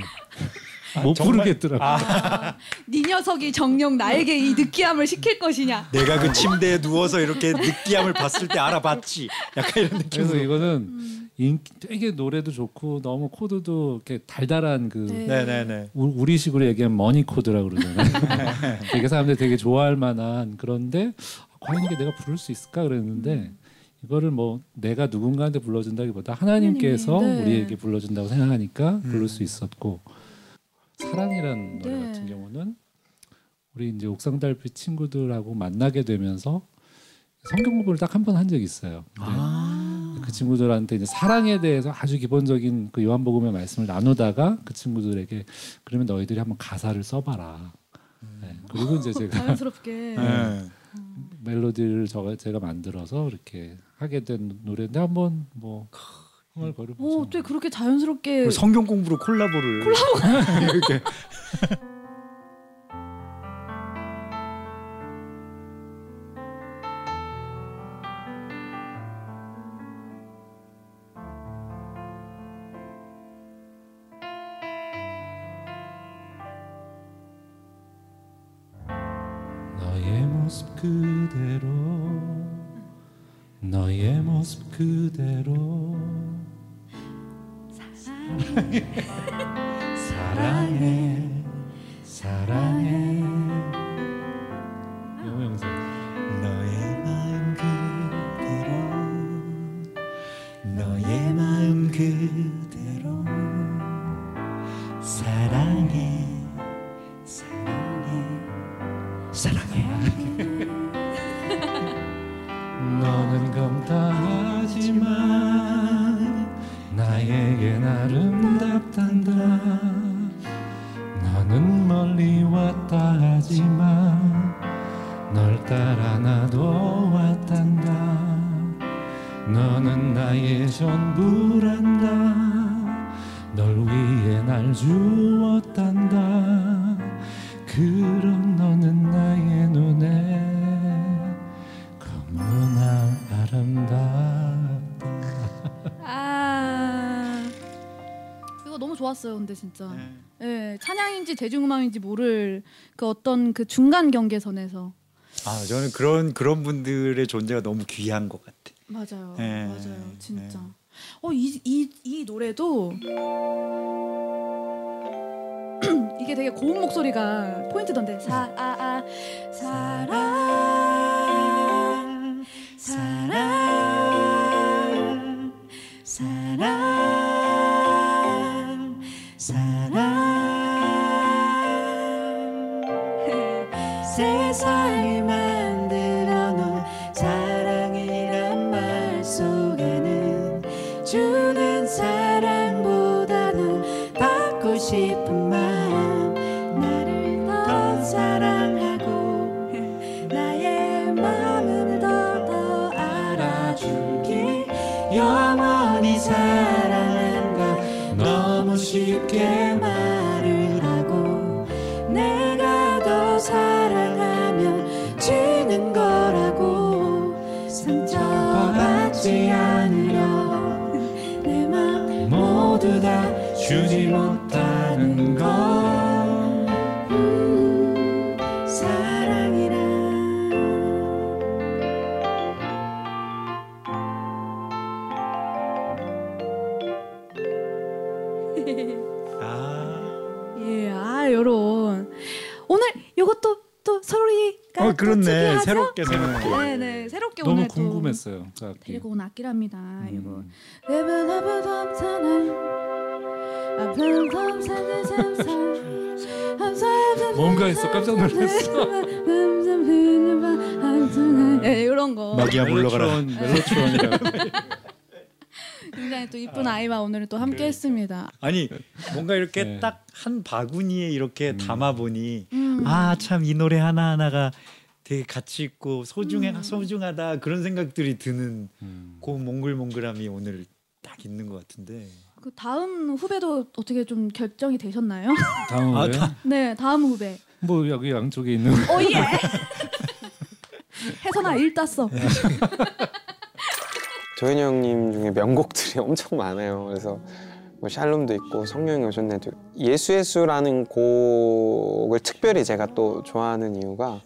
못 1.03 1.13
정말? 1.13 1.38
부르겠더라고요. 1.44 2.53
네 2.88 3.01
녀석이 3.01 3.51
정녕 3.51 3.96
나에게 3.96 4.36
이 4.39 4.53
느끼함을 4.55 5.05
시킬 5.05 5.38
것이냐. 5.38 5.89
내가 5.91 6.20
그 6.20 6.34
침대에 6.34 6.82
누워서 6.82 7.20
이렇게 7.20 7.51
느끼함을 7.53 8.13
봤을 8.13 8.48
때 8.48 8.58
알아봤지 8.58 9.27
약간 9.55 9.84
이런 9.84 9.89
그래서 10.10 10.34
느낌으로 10.34 10.44
이거는 10.44 10.75
음. 10.89 11.25
인기, 11.38 11.74
되게 11.82 12.12
노래도 12.12 12.51
좋고 12.51 13.01
너무 13.01 13.27
코드도 13.30 14.01
이렇게 14.06 14.24
달달한 14.25 14.88
그 14.89 15.00
네. 15.10 15.27
네네네 15.27 15.89
우- 15.94 16.13
우리식으로 16.22 16.65
얘기하면 16.68 16.96
머니 16.98 17.24
코드라고 17.25 17.70
그러잖아요. 17.70 18.06
되게 18.94 19.08
사람들이 19.10 19.38
되게 19.38 19.58
좋아할 19.58 19.98
만한 19.98 20.56
그런데 20.58 21.13
과연 21.60 21.84
이게 21.84 21.98
내가 21.98 22.15
부를 22.15 22.38
수 22.38 22.51
있을까 22.54 22.84
그랬는데 22.84 23.51
이거를 24.04 24.32
뭐 24.32 24.62
내가 24.74 25.08
누군가한테 25.08 25.60
불러준다기보다 25.60 26.34
하나님께서 26.36 27.20
네. 27.20 27.42
우리에게 27.42 27.75
불러준다고 27.75 28.27
생각하니까 28.30 29.00
부를 29.01 29.22
음. 29.24 29.27
수 29.27 29.44
있었고 29.44 30.00
사랑이라는 31.00 31.80
노래 31.80 31.96
네. 32.00 32.06
같은 32.06 32.27
경우는 32.27 32.75
우리 33.75 33.89
이제 33.89 34.08
옥상 34.08 34.39
달빛 34.39 34.74
친구들하고 34.74 35.54
만나게 35.54 36.04
되면서 36.04 36.65
성경 37.50 37.74
공부를 37.75 38.00
딱 38.00 38.15
한 38.15 38.24
번 38.24 38.38
한 38.38 38.48
적이 38.48 38.63
있어요. 38.63 39.04
아. 39.20 39.64
그 40.25 40.32
친구들한테 40.32 40.96
이제 40.96 41.05
사랑에 41.05 41.62
대해서 41.62 41.91
아주 41.96 42.17
기본적인 42.17 42.89
그 42.91 43.03
요한복음의 43.03 43.51
말씀을 43.51 43.88
나누다가 43.88 44.58
그 44.65 44.74
친구들에게 44.74 45.46
그러면 45.84 46.08
너희들이 46.08 46.39
한번 46.39 46.58
가사를 46.58 47.01
써봐라. 47.03 47.74
네. 48.41 48.60
그리고 48.72 48.96
이제 48.96 49.13
제가 49.13 49.38
자연스럽게. 49.38 49.91
네. 49.91 50.65
멜로디를 51.44 52.08
저 52.08 52.36
제가 52.36 52.60
만들어서 52.60 53.27
이렇게 53.29 53.77
하게 53.98 54.24
된 54.24 54.60
노래인데 54.63 55.00
한번 55.00 55.46
뭐 55.53 55.88
흥얼거려 56.55 56.96
보죠. 56.96 57.03
오, 57.03 57.22
어떻게 57.22 57.41
그렇게 57.41 57.70
자연스럽게 57.70 58.50
성경 58.50 58.86
공부로 58.86 59.20
콜라보를 59.20 59.84
콜라보 59.84 60.74
이렇게 60.74 61.01
그대로. 85.15 85.95
사랑해. 90.10 91.29
사랑해. 92.03 92.95
영호 92.95 93.04
좋았어요. 149.25 149.36
근데 149.38 149.53
진짜 149.55 149.91
예, 150.41 150.77
찬양인지 150.82 151.36
대중음악인지 151.36 152.00
모를 152.00 152.63
그 152.96 153.08
어떤 153.08 153.53
그 153.53 153.65
중간 153.65 154.12
경계선에서 154.12 154.94
아 155.46 155.65
저는 155.67 155.91
그런 155.91 156.34
그런 156.34 156.63
분들의 156.63 157.25
존재가 157.27 157.62
너무 157.62 157.84
귀한 157.88 158.30
것 158.30 158.43
같아. 158.45 158.56
맞아요, 158.88 159.36
예, 159.39 159.65
맞아요, 159.65 160.12
진짜. 160.19 160.60
예. 160.60 160.69
어이 161.21 161.60
이 161.65 161.89
이 162.06 162.23
노래도 162.26 162.93
이게 166.21 166.34
되게 166.36 166.49
고운 166.49 166.80
목소리가 166.82 167.67
포인트던데 167.71 168.19
사아 168.19 169.04
사랑 169.52 170.74
세상을 184.15 185.23
만 185.23 185.44
새롭게 245.65 246.06
새롭게. 246.06 246.49
네, 246.49 246.78
네, 246.78 247.10
새롭게 247.10 247.43
너무 247.43 247.56
오늘 247.58 247.67
궁금했어요. 247.67 248.45
그또 248.54 248.67
악기. 248.67 248.80
데리고 248.91 249.10
온 249.10 249.21
악기랍니다. 249.21 249.78
이거. 250.12 250.43
음. 250.43 250.51
뭔가 257.36 257.65
했어. 257.65 257.89
깜짝 257.91 258.17
놀랐어. 258.17 258.86
네, 261.62 261.82
이런 261.82 262.13
거. 262.15 262.36
마기야 262.36 262.65
물러가라. 262.65 263.21
멜로트론. 263.21 264.06
굉장히 265.95 266.30
또 266.30 266.38
이쁜 266.38 266.67
아 266.67 266.82
이와 266.82 267.01
오늘 267.01 267.25
또 267.25 267.38
함께했습니다. 267.38 268.30
아니 268.41 268.69
뭔가 269.13 269.36
이렇게 269.36 269.63
네. 269.63 269.80
딱한 269.80 270.43
바구니에 270.43 271.10
이렇게 271.10 271.51
음. 271.51 271.58
담아 271.58 271.93
보니 271.93 272.47
음. 272.51 272.84
아참 272.86 273.45
이 273.45 273.54
노래 273.54 273.80
하나 273.80 274.12
하나가 274.12 274.51
되게 275.06 275.24
가치 275.24 275.63
있고 275.63 276.04
소중해 276.04 276.50
음. 276.50 276.63
소중하다 276.63 277.39
그런 277.39 277.62
생각들이 277.63 278.18
드는 278.18 278.68
음. 278.82 279.20
그 279.24 279.30
몽글몽글함이 279.30 280.28
오늘 280.28 280.65
딱 281.04 281.24
있는 281.24 281.48
것 281.48 281.60
같은데. 281.60 282.08
그 282.41 282.52
다음 282.56 283.12
후배도 283.15 283.68
어떻게 283.78 284.04
좀 284.04 284.28
결정이 284.30 284.78
되셨나요? 284.80 285.30
다음 285.70 285.96
아, 285.96 286.04
아, 286.04 286.12
다- 286.12 286.36
네, 286.44 286.74
다음 286.76 287.04
후배. 287.04 287.38
뭐 287.60 287.88
여기 287.88 288.10
양쪽에 288.12 288.56
있는 288.56 288.72
오 288.74 289.02
예. 289.02 289.22
해선아 291.24 291.56
일 291.58 291.74
땄어. 291.76 292.10
조현이 294.39 294.60
형님 294.62 295.13
중에 295.13 295.32
명곡들이 295.32 296.00
엄청 296.00 296.38
많아요. 296.39 296.86
그래서 296.88 297.20
뭐 297.80 297.88
샬롬도 297.89 298.34
있고 298.34 298.65
성령이 298.65 299.06
오셨네도. 299.06 299.52
예수 299.78 300.13
예수라는 300.13 300.86
곡을 300.86 302.20
특별히 302.22 302.65
제가 302.65 302.88
또 302.88 303.22
좋아하는 303.24 303.76
이유가 303.76 304.20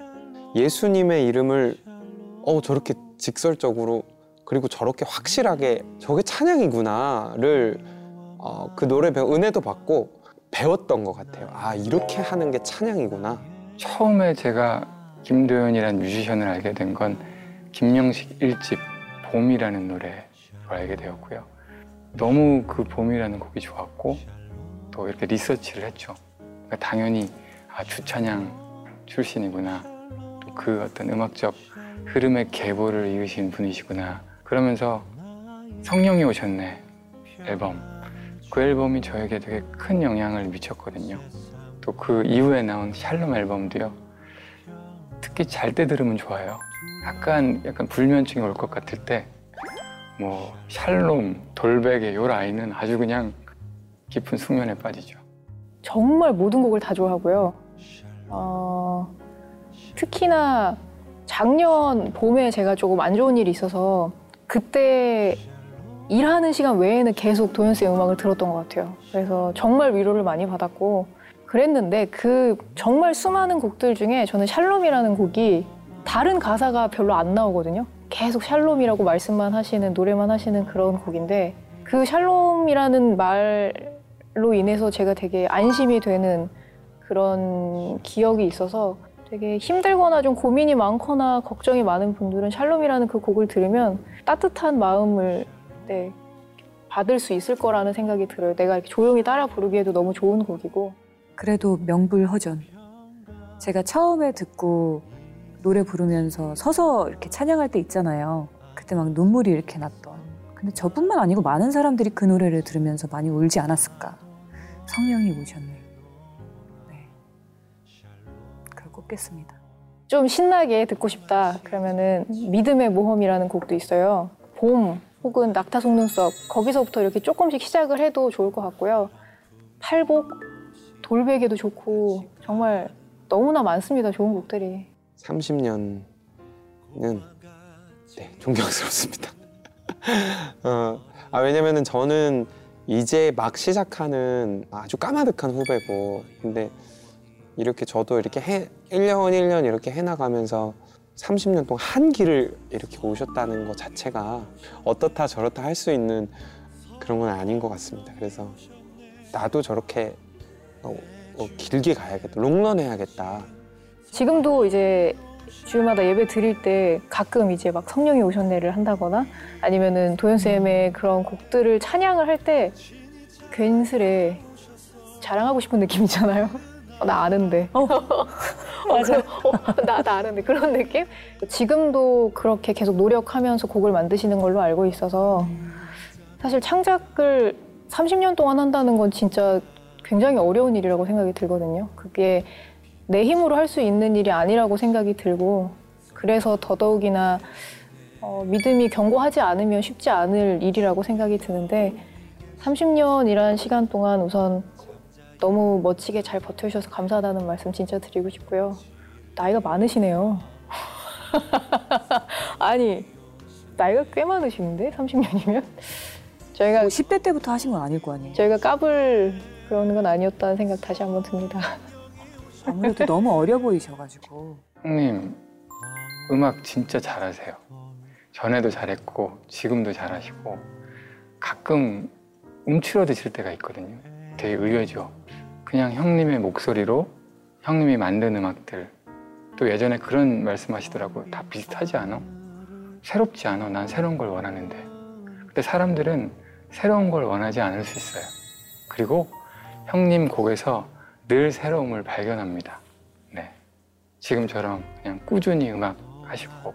예수님의 0.55 1.25
이름을 1.27 1.77
어 2.43 2.61
저렇게 2.61 2.93
직설적으로 3.17 4.03
그리고 4.45 4.67
저렇게 4.67 5.05
확실하게 5.07 5.83
저게 5.99 6.23
찬양이구나를 6.23 7.79
어, 8.39 8.73
그 8.75 8.87
노래 8.87 9.11
배워 9.11 9.35
은혜도 9.35 9.61
받고 9.61 10.09
배웠던 10.51 11.03
것 11.03 11.13
같아요. 11.13 11.49
아 11.53 11.75
이렇게 11.75 12.17
하는 12.21 12.49
게 12.51 12.57
찬양이구나. 12.63 13.39
처음에 13.77 14.33
제가 14.33 14.87
김도현이라는 15.23 15.99
뮤지션을 16.01 16.47
알게 16.47 16.73
된 16.73 16.93
건 16.93 17.17
김영식 17.71 18.39
1집 18.39 18.77
봄이라는 19.31 19.87
노래로 19.87 20.15
알게 20.69 20.95
되었고요. 20.95 21.43
너무 22.13 22.63
그 22.65 22.83
봄이라는 22.83 23.39
곡이 23.39 23.59
좋았고 23.59 24.17
또 24.89 25.07
이렇게 25.07 25.27
리서치를 25.27 25.83
했죠. 25.83 26.15
그러니까 26.39 26.77
당연히 26.77 27.29
아 27.71 27.83
주찬양 27.83 28.51
출신이구나. 29.05 29.83
또그 30.41 30.81
어떤 30.83 31.09
음악적 31.11 31.53
흐름의 32.05 32.49
계보를 32.51 33.07
이으신 33.07 33.51
분이시구나. 33.51 34.21
그러면서 34.43 35.03
성령이 35.83 36.23
오셨네 36.23 36.83
앨범. 37.45 37.81
그 38.51 38.61
앨범이 38.61 39.01
저에게 39.01 39.39
되게 39.39 39.61
큰 39.71 40.01
영향을 40.01 40.45
미쳤거든요. 40.45 41.19
또 41.81 41.91
그 41.93 42.23
이후에 42.25 42.61
나온 42.63 42.91
샬롬 42.93 43.35
앨범도요. 43.35 43.91
특히 45.21 45.45
잘 45.45 45.73
때 45.73 45.85
들으면 45.87 46.17
좋아요. 46.17 46.59
약간 47.05 47.61
약간 47.65 47.87
불면증이 47.87 48.43
올 48.45 48.53
것 48.53 48.69
같을 48.69 49.05
때 49.05 49.25
뭐 50.19 50.53
샬롬, 50.67 51.41
돌베개 51.55 52.13
요 52.13 52.27
라인은 52.27 52.73
아주 52.73 52.97
그냥 52.97 53.33
깊은 54.09 54.37
숙면에 54.37 54.73
빠지죠. 54.73 55.17
정말 55.81 56.33
모든 56.33 56.61
곡을 56.61 56.81
다 56.81 56.93
좋아하고요. 56.93 57.53
어, 58.27 59.15
특히나 59.95 60.77
작년 61.25 62.11
봄에 62.13 62.51
제가 62.51 62.75
조금 62.75 62.99
안 62.99 63.15
좋은 63.15 63.37
일이 63.37 63.51
있어서 63.51 64.11
그때 64.47 65.35
일하는 66.09 66.53
시간 66.53 66.79
외에는 66.79 67.13
계속 67.13 67.53
도현스의 67.53 67.93
음악을 67.93 68.17
들었던 68.17 68.49
것 68.49 68.67
같아요. 68.67 68.93
그래서 69.11 69.51
정말 69.53 69.93
위로를 69.93 70.23
많이 70.23 70.47
받았고 70.47 71.05
그랬는데 71.45 72.05
그 72.05 72.57
정말 72.75 73.13
수많은 73.13 73.59
곡들 73.59 73.95
중에 73.95 74.25
저는 74.25 74.47
샬롬이라는 74.47 75.15
곡이 75.17 75.65
다른 76.03 76.39
가사가 76.39 76.87
별로 76.87 77.13
안 77.13 77.35
나오거든요. 77.35 77.85
계속 78.09 78.43
샬롬이라고 78.43 79.03
말씀만 79.03 79.53
하시는 79.53 79.93
노래만 79.93 80.31
하시는 80.31 80.65
그런 80.65 80.99
곡인데 80.99 81.53
그 81.83 82.05
샬롬이라는 82.05 83.17
말로 83.17 84.53
인해서 84.53 84.89
제가 84.89 85.13
되게 85.13 85.47
안심이 85.47 85.99
되는 85.99 86.49
그런 87.07 87.99
기억이 88.01 88.45
있어서 88.45 88.97
되게 89.29 89.59
힘들거나 89.59 90.21
좀 90.23 90.33
고민이 90.33 90.73
많거나 90.75 91.41
걱정이 91.41 91.83
많은 91.83 92.15
분들은 92.15 92.49
샬롬이라는 92.49 93.07
그 93.07 93.19
곡을 93.19 93.47
들으면 93.47 94.03
따뜻한 94.25 94.79
마음을 94.79 95.45
네, 95.87 96.11
받을 96.89 97.19
수 97.19 97.33
있을 97.33 97.55
거라는 97.55 97.93
생각이 97.93 98.27
들어요. 98.27 98.55
내가 98.55 98.75
이렇게 98.75 98.89
조용히 98.89 99.23
따라 99.23 99.45
부르기에도 99.45 99.93
너무 99.93 100.13
좋은 100.13 100.43
곡이고 100.43 100.93
그래도 101.35 101.77
명불허전. 101.85 102.61
제가 103.59 103.83
처음에 103.83 104.31
듣고 104.31 105.01
노래 105.61 105.83
부르면서 105.83 106.55
서서 106.55 107.09
이렇게 107.09 107.29
찬양할 107.29 107.69
때 107.69 107.79
있잖아요. 107.79 108.47
그때 108.73 108.95
막 108.95 109.11
눈물이 109.11 109.51
이렇게 109.51 109.77
났던. 109.77 110.13
근데 110.55 110.73
저뿐만 110.73 111.19
아니고 111.19 111.41
많은 111.41 111.71
사람들이 111.71 112.09
그 112.11 112.25
노래를 112.25 112.63
들으면서 112.63 113.07
많이 113.11 113.29
울지 113.29 113.59
않았을까. 113.59 114.17
성령이 114.87 115.39
오셨네. 115.39 115.65
네. 115.67 115.78
그걸 119.09 119.17
꼽겠습니다. 119.17 119.59
좀 120.07 120.27
신나게 120.27 120.85
듣고 120.85 121.07
싶다 121.07 121.59
그러면은 121.63 122.25
믿음의 122.29 122.89
모험이라는 122.91 123.49
곡도 123.49 123.75
있어요. 123.75 124.29
봄 124.55 125.01
혹은 125.23 125.51
낙타 125.51 125.79
속눈썹 125.81 126.31
거기서부터 126.49 127.01
이렇게 127.01 127.19
조금씩 127.19 127.61
시작을 127.61 127.99
해도 127.99 128.29
좋을 128.29 128.51
것 128.51 128.61
같고요. 128.61 129.09
팔복 129.79 130.31
돌베개도 131.01 131.55
좋고 131.55 132.25
정말 132.43 132.89
너무나 133.27 133.63
많습니다. 133.63 134.11
좋은 134.11 134.33
곡들이. 134.33 134.87
30년은 135.17 136.01
네, 138.17 138.31
존경스럽습니다. 138.39 139.31
어, 140.63 140.99
아, 141.31 141.39
왜냐면은 141.39 141.83
저는 141.83 142.47
이제 142.87 143.31
막 143.35 143.55
시작하는 143.57 144.65
아주 144.71 144.97
까마득한 144.97 145.51
후배고, 145.51 146.23
근데 146.41 146.71
이렇게 147.55 147.85
저도 147.85 148.19
이렇게 148.19 148.41
해, 148.41 148.69
1년 148.91 149.31
1년 149.31 149.65
이렇게 149.65 149.91
해나가면서 149.91 150.73
30년 151.15 151.67
동안 151.67 151.83
한 151.83 152.11
길을 152.11 152.55
이렇게 152.69 152.97
오셨다는 153.01 153.67
것 153.67 153.77
자체가 153.77 154.45
어떻다 154.83 155.27
저렇다 155.27 155.63
할 155.63 155.75
수 155.75 155.91
있는 155.91 156.29
그런 156.99 157.19
건 157.19 157.29
아닌 157.29 157.59
것 157.59 157.69
같습니다. 157.69 158.13
그래서 158.15 158.51
나도 159.31 159.61
저렇게 159.61 160.15
어, 160.81 160.95
어, 161.37 161.47
길게 161.57 161.93
가야겠다, 161.93 162.39
롱런 162.39 162.79
해야겠다. 162.79 163.43
지금도 164.11 164.65
이제 164.65 165.13
주일마다 165.65 166.05
예배 166.05 166.27
드릴 166.27 166.61
때 166.61 167.01
가끔 167.09 167.51
이제 167.51 167.71
막 167.71 167.89
성령이 167.89 168.21
오셨네를 168.21 168.75
한다거나 168.75 169.25
아니면은 169.61 170.15
도현쌤의 170.17 170.93
그런 170.93 171.23
곡들을 171.23 171.79
찬양을 171.79 172.27
할 172.27 172.37
때 172.39 172.71
괜스레 173.51 174.39
자랑하고 175.21 175.59
싶은 175.59 175.79
느낌이잖아요. 175.79 176.49
어, 176.99 177.05
나 177.05 177.23
아는데. 177.23 177.69
맞아. 178.87 179.17
어, 179.19 179.51
나, 179.85 180.01
나 180.01 180.13
아는데. 180.17 180.41
그런 180.41 180.73
느낌? 180.73 181.05
지금도 181.47 182.31
그렇게 182.33 182.73
계속 182.73 182.95
노력하면서 182.95 183.67
곡을 183.67 183.91
만드시는 183.91 184.39
걸로 184.39 184.61
알고 184.61 184.85
있어서 184.87 185.45
사실 186.41 186.61
창작을 186.61 187.55
30년 187.89 188.35
동안 188.35 188.59
한다는 188.59 188.97
건 188.97 189.11
진짜 189.11 189.59
굉장히 190.03 190.37
어려운 190.37 190.75
일이라고 190.75 191.05
생각이 191.05 191.33
들거든요. 191.33 191.89
그게 191.95 192.43
내 193.07 193.23
힘으로 193.23 193.55
할 193.55 193.67
수 193.67 193.81
있는 193.81 194.15
일이 194.15 194.31
아니라고 194.31 194.77
생각이 194.77 195.15
들고 195.15 195.71
그래서 196.13 196.57
더더욱이나 196.59 197.39
어, 198.21 198.43
믿음이 198.45 198.89
견고하지 198.89 199.39
않으면 199.39 199.81
쉽지 199.81 200.09
않을 200.09 200.59
일이라고 200.61 201.03
생각이 201.03 201.37
드는데 201.37 201.93
30년이라는 202.61 203.57
시간 203.57 203.87
동안 203.87 204.21
우선 204.21 204.63
너무 205.39 205.79
멋지게 205.81 206.21
잘 206.21 206.39
버텨주셔서 206.39 206.89
감사하다는 206.89 207.45
말씀 207.47 207.71
진짜 207.71 207.97
드리고 207.97 208.29
싶고요. 208.29 208.77
나이가 209.35 209.59
많으시네요. 209.59 210.39
아니 212.59 213.05
나이가 213.77 214.03
꽤 214.13 214.25
많으시는데 214.25 214.91
30년이면 214.91 215.63
저희가 216.53 216.83
10대 216.85 217.23
때부터 217.23 217.53
하신 217.53 217.71
건 217.71 217.81
아닐 217.81 218.01
거 218.01 218.13
아니에요. 218.13 218.33
저희가 218.33 218.57
까불 218.57 219.33
그러는 219.69 219.95
건 219.95 220.05
아니었다는 220.05 220.57
생각 220.57 220.81
다시 220.81 221.03
한번 221.03 221.23
듭니다. 221.23 221.59
아무래도 222.65 223.05
너무 223.05 223.31
어려 223.31 223.57
보이셔가지고. 223.57 224.57
형님 224.83 225.35
음악 226.31 226.63
진짜 226.63 226.99
잘하세요. 226.99 227.55
전에도 228.33 228.69
잘했고 228.69 229.39
지금도 229.47 229.93
잘하시고 229.93 230.57
가끔 231.39 232.09
움츠러드실 232.65 233.31
때가 233.31 233.51
있거든요. 233.53 233.97
되게 234.37 234.55
의외죠. 234.55 235.11
그냥 235.69 235.93
형님의 235.93 236.39
목소리로 236.39 237.07
형님이 237.61 237.95
만든 237.97 238.35
음악들 238.35 238.89
또 239.55 239.69
예전에 239.69 239.99
그런 239.99 240.43
말씀하시더라고 240.43 241.29
다 241.29 241.43
비슷하지 241.47 241.95
않아? 241.95 242.19
새롭지 243.03 243.47
않아? 243.47 243.69
난 243.69 243.87
새로운 243.87 244.17
걸 244.17 244.29
원하는데 244.29 244.75
근데 245.45 245.61
사람들은 245.61 246.31
새로운 246.71 247.11
걸 247.11 247.23
원하지 247.23 247.61
않을 247.61 247.83
수 247.83 247.99
있어요. 247.99 248.23
그리고 248.89 249.29
형님 249.85 250.27
곡에서 250.29 250.89
늘 251.27 251.51
새로움을 251.51 252.01
발견합니다. 252.01 252.79
네. 253.31 253.53
지금처럼 254.19 254.83
그냥 255.03 255.19
꾸준히 255.23 255.69
음악 255.69 255.95
하시고 256.23 256.73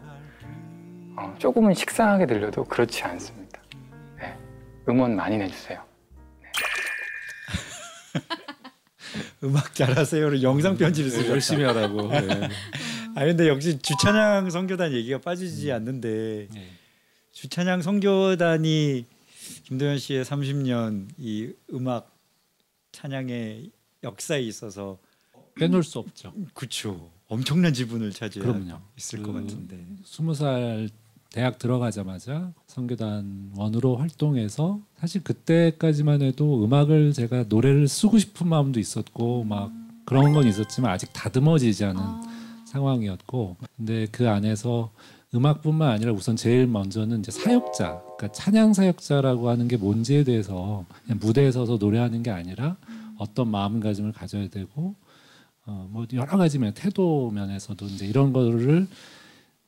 어, 1.16 1.34
조금은 1.38 1.74
식상하게 1.74 2.26
들려도 2.26 2.62
그렇지 2.62 3.02
않습니다. 3.02 3.60
네. 4.20 4.38
음원 4.88 5.16
많이 5.16 5.36
내주세요. 5.36 5.80
음악 9.44 9.74
잘하세요를 9.74 10.42
영상 10.42 10.76
편지를 10.76 11.10
네, 11.10 11.16
쓰셨다. 11.16 11.32
열심히 11.32 11.64
하라고. 11.64 12.08
네. 12.12 12.48
아 13.16 13.24
근데 13.24 13.48
역시 13.48 13.78
주찬양 13.78 14.50
성교단 14.50 14.92
얘기가 14.92 15.18
빠지지 15.18 15.70
않는데 15.72 16.48
네. 16.52 16.70
주찬양 17.32 17.82
성교단이 17.82 19.04
김도현 19.64 19.98
씨의 19.98 20.24
30년 20.24 21.08
이 21.18 21.52
음악 21.72 22.10
찬양의 22.92 23.70
역사에 24.02 24.40
있어서 24.42 24.98
빼놓을 25.58 25.82
수 25.82 25.98
없죠. 25.98 26.32
그쵸 26.54 27.10
엄청난 27.28 27.72
지분을 27.72 28.10
차지하고. 28.12 28.64
있을 28.98 29.20
그 29.22 29.26
것 29.26 29.32
같은데 29.34 29.78
스무 30.04 30.34
살 30.34 30.88
대학 31.34 31.58
들어가자마자 31.58 32.52
성교단 32.68 33.50
원으로 33.56 33.96
활동해서 33.96 34.78
사실 35.00 35.24
그때까지만 35.24 36.22
해도 36.22 36.64
음악을 36.64 37.12
제가 37.12 37.46
노래를 37.48 37.88
쓰고 37.88 38.20
싶은 38.20 38.46
마음도 38.46 38.78
있었고 38.78 39.42
막 39.42 39.72
그런 40.04 40.32
건 40.32 40.46
있었지만 40.46 40.92
아직 40.92 41.12
다듬어지지 41.12 41.86
않은 41.86 42.00
상황이었고. 42.66 43.56
근데 43.76 44.06
그 44.12 44.28
안에서 44.30 44.92
음악뿐만 45.34 45.88
아니라 45.90 46.12
우선 46.12 46.36
제일 46.36 46.68
먼저는 46.68 47.18
이제 47.18 47.32
사역자 47.32 48.00
그러니까 48.16 48.28
찬양 48.30 48.72
사역자라고 48.72 49.48
하는 49.48 49.66
게 49.66 49.76
뭔지에 49.76 50.22
대해서 50.22 50.84
무대에 51.18 51.50
서서 51.50 51.78
노래하는 51.78 52.22
게 52.22 52.30
아니라 52.30 52.76
어떤 53.18 53.50
마음가짐을 53.50 54.12
가져야 54.12 54.48
되고 54.50 54.94
어, 55.66 55.88
뭐 55.90 56.06
여러 56.12 56.36
가지 56.36 56.60
면 56.60 56.74
태도 56.74 57.32
면에서도 57.32 57.86
이제 57.86 58.06
이런 58.06 58.32
거를 58.32 58.86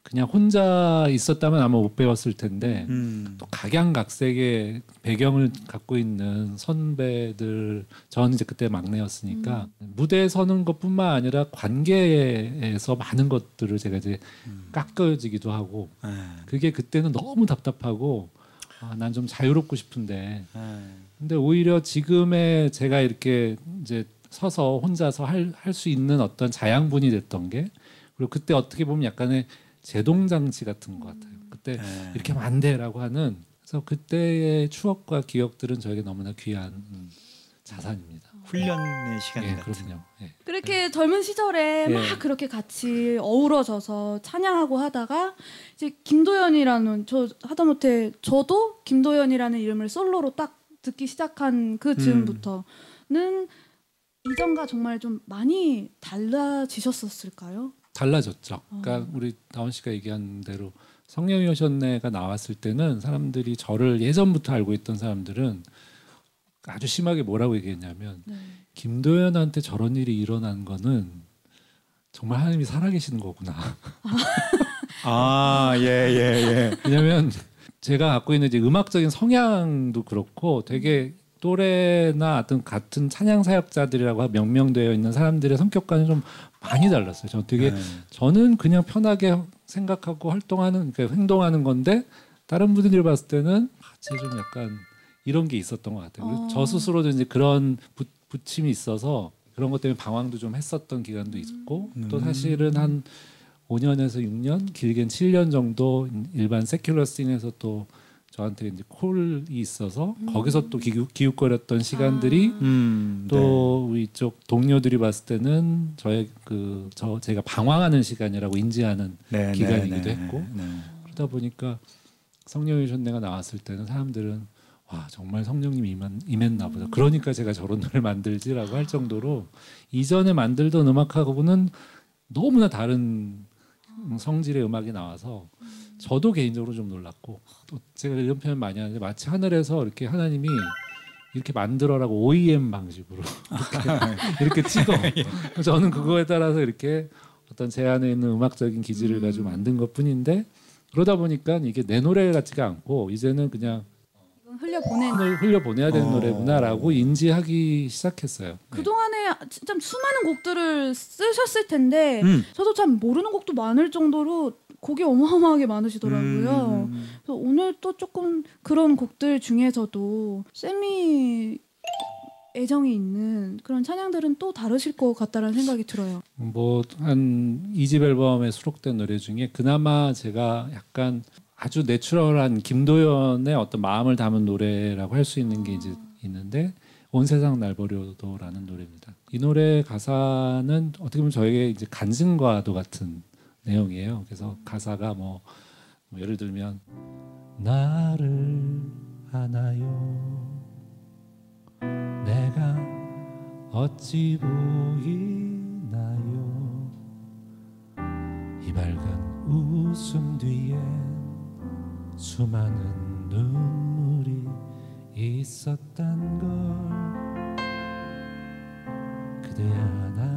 그냥 0.09 0.29
혼자 0.29 1.07
있었다면 1.11 1.61
아마 1.61 1.79
못 1.79 1.97
배웠을 1.97 2.33
텐데 2.33 2.87
음. 2.89 3.35
또 3.39 3.47
각양각색의 3.51 4.83
배경을 5.03 5.51
갖고 5.67 5.99
있는 5.99 6.57
선배들 6.57 7.87
저는 8.09 8.35
이제 8.35 8.45
그때 8.45 8.69
막내였으니까 8.69 9.67
무대에 9.81 10.29
서는 10.29 10.65
것뿐만 10.65 11.13
아니라 11.13 11.47
관계에서 11.51 12.95
많은 12.95 13.29
것들을 13.29 13.79
제가 13.79 13.97
이제 13.97 14.19
깎여지기도 14.71 15.51
하고 15.51 15.91
아, 16.03 16.37
그게 16.47 16.71
그때는 16.71 17.11
너무 17.11 17.45
답답하고 17.47 18.29
아, 18.81 18.95
난 18.97 19.13
좀 19.13 19.27
자유롭고 19.27 19.75
싶은데 19.75 20.45
아. 20.53 20.83
근데 21.19 21.35
오히려 21.35 21.81
지금의 21.83 22.71
제가 22.71 23.01
이렇게 23.01 23.57
이제 23.83 24.05
서서 24.31 24.79
혼자서 24.79 25.25
할 25.25 25.53
할 25.57 25.73
수 25.75 25.89
있는 25.89 26.21
어떤 26.21 26.51
자양분이 26.51 27.11
됐던 27.11 27.51
게 27.51 27.69
그리고 28.17 28.31
그때 28.31 28.55
어떻게 28.55 28.85
보면 28.85 29.03
약간의 29.05 29.47
제동 29.87 30.27
장치 30.27 30.65
같은 30.65 30.99
것 30.99 31.07
같아요. 31.07 31.39
그때 31.49 31.79
아. 31.81 32.13
이렇게 32.13 32.33
하면 32.33 32.45
안 32.45 32.59
돼라고 32.59 33.01
하는 33.01 33.37
그래서 33.61 33.85
그때의 33.85 34.69
추억과 34.69 35.21
기억들은 35.21 35.79
저에게 35.79 36.03
너무나 36.03 36.33
귀한 36.33 36.73
음, 36.91 37.09
자산입니다. 37.63 38.33
훈련의 38.47 39.21
시간 39.21 39.45
예, 39.45 39.55
같은 39.55 39.73
그럼요. 39.73 40.01
예. 40.23 40.33
그렇게 40.45 40.91
젊은 40.91 41.23
시절에 41.23 41.87
예. 41.89 41.95
막 41.95 42.19
그렇게 42.19 42.49
같이 42.49 43.17
어우러져서 43.21 44.23
찬양하고 44.23 44.77
하다가 44.77 45.37
이제 45.77 45.97
김도연이라는 46.03 47.07
저 47.07 47.29
하다못해 47.45 48.11
저도 48.23 48.83
김도연이라는 48.83 49.61
이름을 49.61 49.89
솔로로 49.89 50.35
딱 50.35 50.67
듣기 50.83 51.07
시작한 51.07 51.79
그 51.79 51.97
즈음부터는 51.97 53.47
이전과 54.33 54.67
정말 54.67 54.99
좀 54.99 55.21
많이 55.27 55.93
달라지셨었을까요? 56.01 57.73
달라졌죠. 57.97 58.61
그러니까 58.69 59.11
우리 59.15 59.33
다원 59.51 59.71
씨가 59.71 59.91
얘기한 59.93 60.43
대로 60.43 60.73
성령이 61.07 61.49
오셨네가 61.49 62.11
나왔을 62.11 62.55
때는 62.55 63.01
사람들이 63.01 63.57
저를 63.57 64.03
예전부터 64.03 64.53
알고 64.53 64.75
있던 64.75 64.99
사람들은 64.99 65.63
아주 66.67 66.87
심하게 66.87 67.23
뭐라고 67.23 67.57
얘기했냐면 67.57 68.23
네. 68.25 68.35
김도연한테 68.75 69.61
저런 69.61 69.97
일이 69.97 70.19
일어난 70.19 70.65
거는 70.65 71.11
정말 72.13 72.41
하나님이 72.41 72.65
살아계시는 72.65 73.21
거구나. 73.21 73.55
아, 75.05 75.73
예, 75.79 75.85
예, 75.85 76.19
예. 76.19 76.77
왜냐하면 76.85 77.31
제가 77.81 78.09
갖고 78.09 78.35
있는 78.35 78.49
이제 78.49 78.59
음악적인 78.59 79.11
성향도 79.11 80.03
그렇고 80.03 80.65
되게 80.65 81.15
또래나 81.41 82.39
어떤 82.39 82.65
같은 82.65 83.09
찬양 83.09 83.43
사역자들이라고 83.43 84.29
명명되어 84.29 84.93
있는 84.93 85.13
사람들의 85.13 85.57
성격과는 85.57 86.07
좀 86.07 86.23
많이 86.69 86.91
달랐어요. 86.91 87.29
저 87.29 87.43
되게 87.47 87.71
네. 87.71 87.81
저는 88.11 88.57
그냥 88.57 88.83
편하게 88.83 89.37
생각하고 89.67 90.31
활동하는 90.31 90.93
그러니까 90.93 91.17
행동하는 91.17 91.65
건데 91.65 92.05
다른 92.47 92.75
분들이 92.75 93.03
봤을 93.03 93.29
때는 93.29 93.69
아, 93.81 93.85
쟤좀 94.01 94.39
약간 94.39 94.79
이런 95.25 95.49
게 95.49 95.57
있었던 95.57 95.95
것 95.95 96.01
같아요. 96.01 96.27
어. 96.27 96.49
저 96.53 96.67
스스로도 96.67 97.09
이제 97.09 97.25
그런 97.25 97.77
부, 97.95 98.05
부침이 98.29 98.71
있어서 98.71 99.33
그런 99.55 99.71
것 99.71 99.81
때문에 99.81 99.97
방황도 99.97 100.39
좀 100.39 100.55
했었던 100.55 101.03
기간도 101.03 101.39
있고 101.39 101.91
또 102.09 102.19
음. 102.19 102.25
사실은 102.25 102.77
한 102.77 103.03
5년에서 103.69 104.23
6년, 104.23 104.73
길게는 104.73 105.09
7년 105.09 105.51
정도 105.51 106.09
일반 106.35 106.63
secular 106.63 107.05
scene에서 107.05 107.53
또 107.59 107.87
저한테 108.37 108.69
이제 108.69 108.85
call이 108.87 109.45
있어서 109.49 110.15
거기서 110.33 110.69
또 110.69 110.77
기웃, 110.79 111.13
기웃 111.15 111.35
거렸던 111.35 111.81
시간들이 111.81 112.51
아. 112.55 112.59
음, 112.61 113.27
또 113.29 113.87
우리 113.87 114.03
이쪽 114.03 114.47
동료들이 114.47 114.99
봤을 114.99 115.25
때는 115.25 115.95
저의 115.97 116.29
그 116.45 116.91
저 116.95 117.19
제가 117.21 117.41
방황하는 117.43 118.03
시간이라고 118.03 118.57
인지하는 118.57 119.17
네, 119.31 119.53
기간이기도 119.53 120.03
네, 120.03 120.17
했고. 120.17 120.45
네. 120.55 120.63
그러다 121.05 121.27
보니까 121.27 121.79
성령의 122.47 122.89
전내가 122.89 123.21
나왔을 123.21 123.59
때는 123.59 123.87
사람들은 123.87 124.47
와 124.89 125.07
정말 125.11 125.43
성령님이 125.45 125.91
임한, 125.91 126.21
임했나 126.27 126.69
보다. 126.69 126.87
그러니까 126.91 127.33
제가 127.33 127.53
저런 127.53 127.81
노래를 127.81 128.03
만들지라고 128.03 128.77
할 128.77 128.87
정도로 128.87 129.47
이전에 129.91 130.33
만들던 130.33 130.87
음악하고는 130.87 131.71
너무나 132.29 132.69
다른 132.69 133.45
성질의 134.19 134.63
음악이 134.65 134.93
나와서 134.93 135.49
저도 135.99 136.33
개인적으로 136.33 136.75
좀 136.75 136.89
놀랐고 136.89 137.41
또 137.67 137.79
제가 137.95 138.15
이런 138.17 138.39
표현 138.39 138.59
많이 138.59 138.79
하는데 138.79 138.99
마치 138.99 139.29
하늘에서 139.31 139.83
이렇게 139.83 140.07
하나님이 140.07 140.49
이렇게 141.35 141.53
만들어라고 141.53 142.27
OEM 142.27 142.71
방식으로 142.71 143.23
이렇게, 144.41 144.45
이렇게 144.45 144.63
찍어 144.63 144.93
저는 145.63 145.91
그거에 145.91 146.25
따라서 146.25 146.61
이렇게 146.61 147.09
어떤 147.51 147.69
제 147.71 147.87
안에 147.87 148.11
있는 148.11 148.31
음악적인 148.31 148.81
기질을 148.81 149.21
가지고 149.21 149.51
만든 149.51 149.77
것 149.77 149.93
뿐인데 149.93 150.47
그러다 150.93 151.17
보니까 151.17 151.61
이게 151.63 151.83
내 151.83 152.01
노래 152.01 152.33
같지가 152.33 152.65
않고 152.65 153.11
이제는 153.11 153.51
그냥 153.51 153.85
이건 154.43 154.59
흘려 154.59 154.81
보낸 154.81 155.15
흘려, 155.15 155.37
흘려 155.37 155.63
보내야 155.63 155.91
되는 155.91 156.07
어. 156.07 156.11
노래구나라고 156.13 156.91
인지하기 156.93 157.89
시작했어요. 157.89 158.59
그 158.71 158.83
동안에 158.83 159.35
진짜 159.51 159.75
수많은 159.79 160.23
곡들을 160.25 160.95
쓰셨을 160.95 161.67
텐데 161.67 162.23
음. 162.23 162.45
저도 162.55 162.73
참 162.73 162.99
모르는 162.99 163.31
곡도 163.31 163.53
많을 163.53 163.91
정도로 163.91 164.53
곡이 164.87 165.03
어마어마하게 165.03 165.67
많으시더라고요. 165.67 166.89
음. 166.93 167.05
그래서 167.25 167.35
오늘 167.35 167.75
또 167.81 167.97
조금 167.97 168.45
그런 168.63 168.95
곡들 168.95 169.41
중에서도 169.41 170.45
쌤이 170.55 171.59
애정이 172.55 172.95
있는 172.95 173.59
그런 173.65 173.83
찬양들은 173.83 174.37
또 174.39 174.53
다르실 174.53 174.93
것 174.97 175.13
같다라는 175.15 175.55
생각이 175.55 175.85
들어요. 175.85 176.23
뭐한 176.37 177.73
이집 177.75 178.03
앨범에 178.03 178.51
수록된 178.53 178.97
노래 178.97 179.19
중에 179.19 179.51
그나마 179.53 180.13
제가 180.13 180.69
약간 180.73 181.23
아주 181.57 181.83
내추럴한 181.85 182.61
김도연의 182.63 183.55
어떤 183.55 183.81
마음을 183.81 184.15
담은 184.17 184.45
노래라고 184.45 185.17
할 185.17 185.25
수 185.25 185.41
있는 185.41 185.65
게 185.65 185.75
이제 185.75 185.93
있는데 186.23 186.73
온 187.11 187.27
세상 187.27 187.59
날 187.59 187.75
버려도라는 187.75 188.67
노래입니다. 188.67 189.15
이 189.33 189.39
노래 189.39 189.83
가사는 189.83 190.93
어떻게 191.01 191.19
보면 191.19 191.31
저에게 191.31 191.69
이제 191.71 191.87
간증과도 191.91 192.73
같은 192.73 193.23
내용이에요. 193.67 194.25
그래서 194.27 194.57
가사가 194.65 195.15
뭐, 195.15 195.43
뭐 196.09 196.21
예를 196.21 196.37
들면 196.37 196.81
나를 197.59 198.81
아나요 199.33 199.87
내가 202.25 202.77
어찌 203.73 204.39
보이나요 204.41 205.17
이 208.63 208.73
밝은 208.73 209.47
웃음 209.47 210.39
뒤에 210.39 210.79
수많은 212.17 213.29
눈물이 213.29 214.45
있었단 215.15 216.39
걸 216.39 216.47
그대 219.43 219.65
아나요 219.65 220.36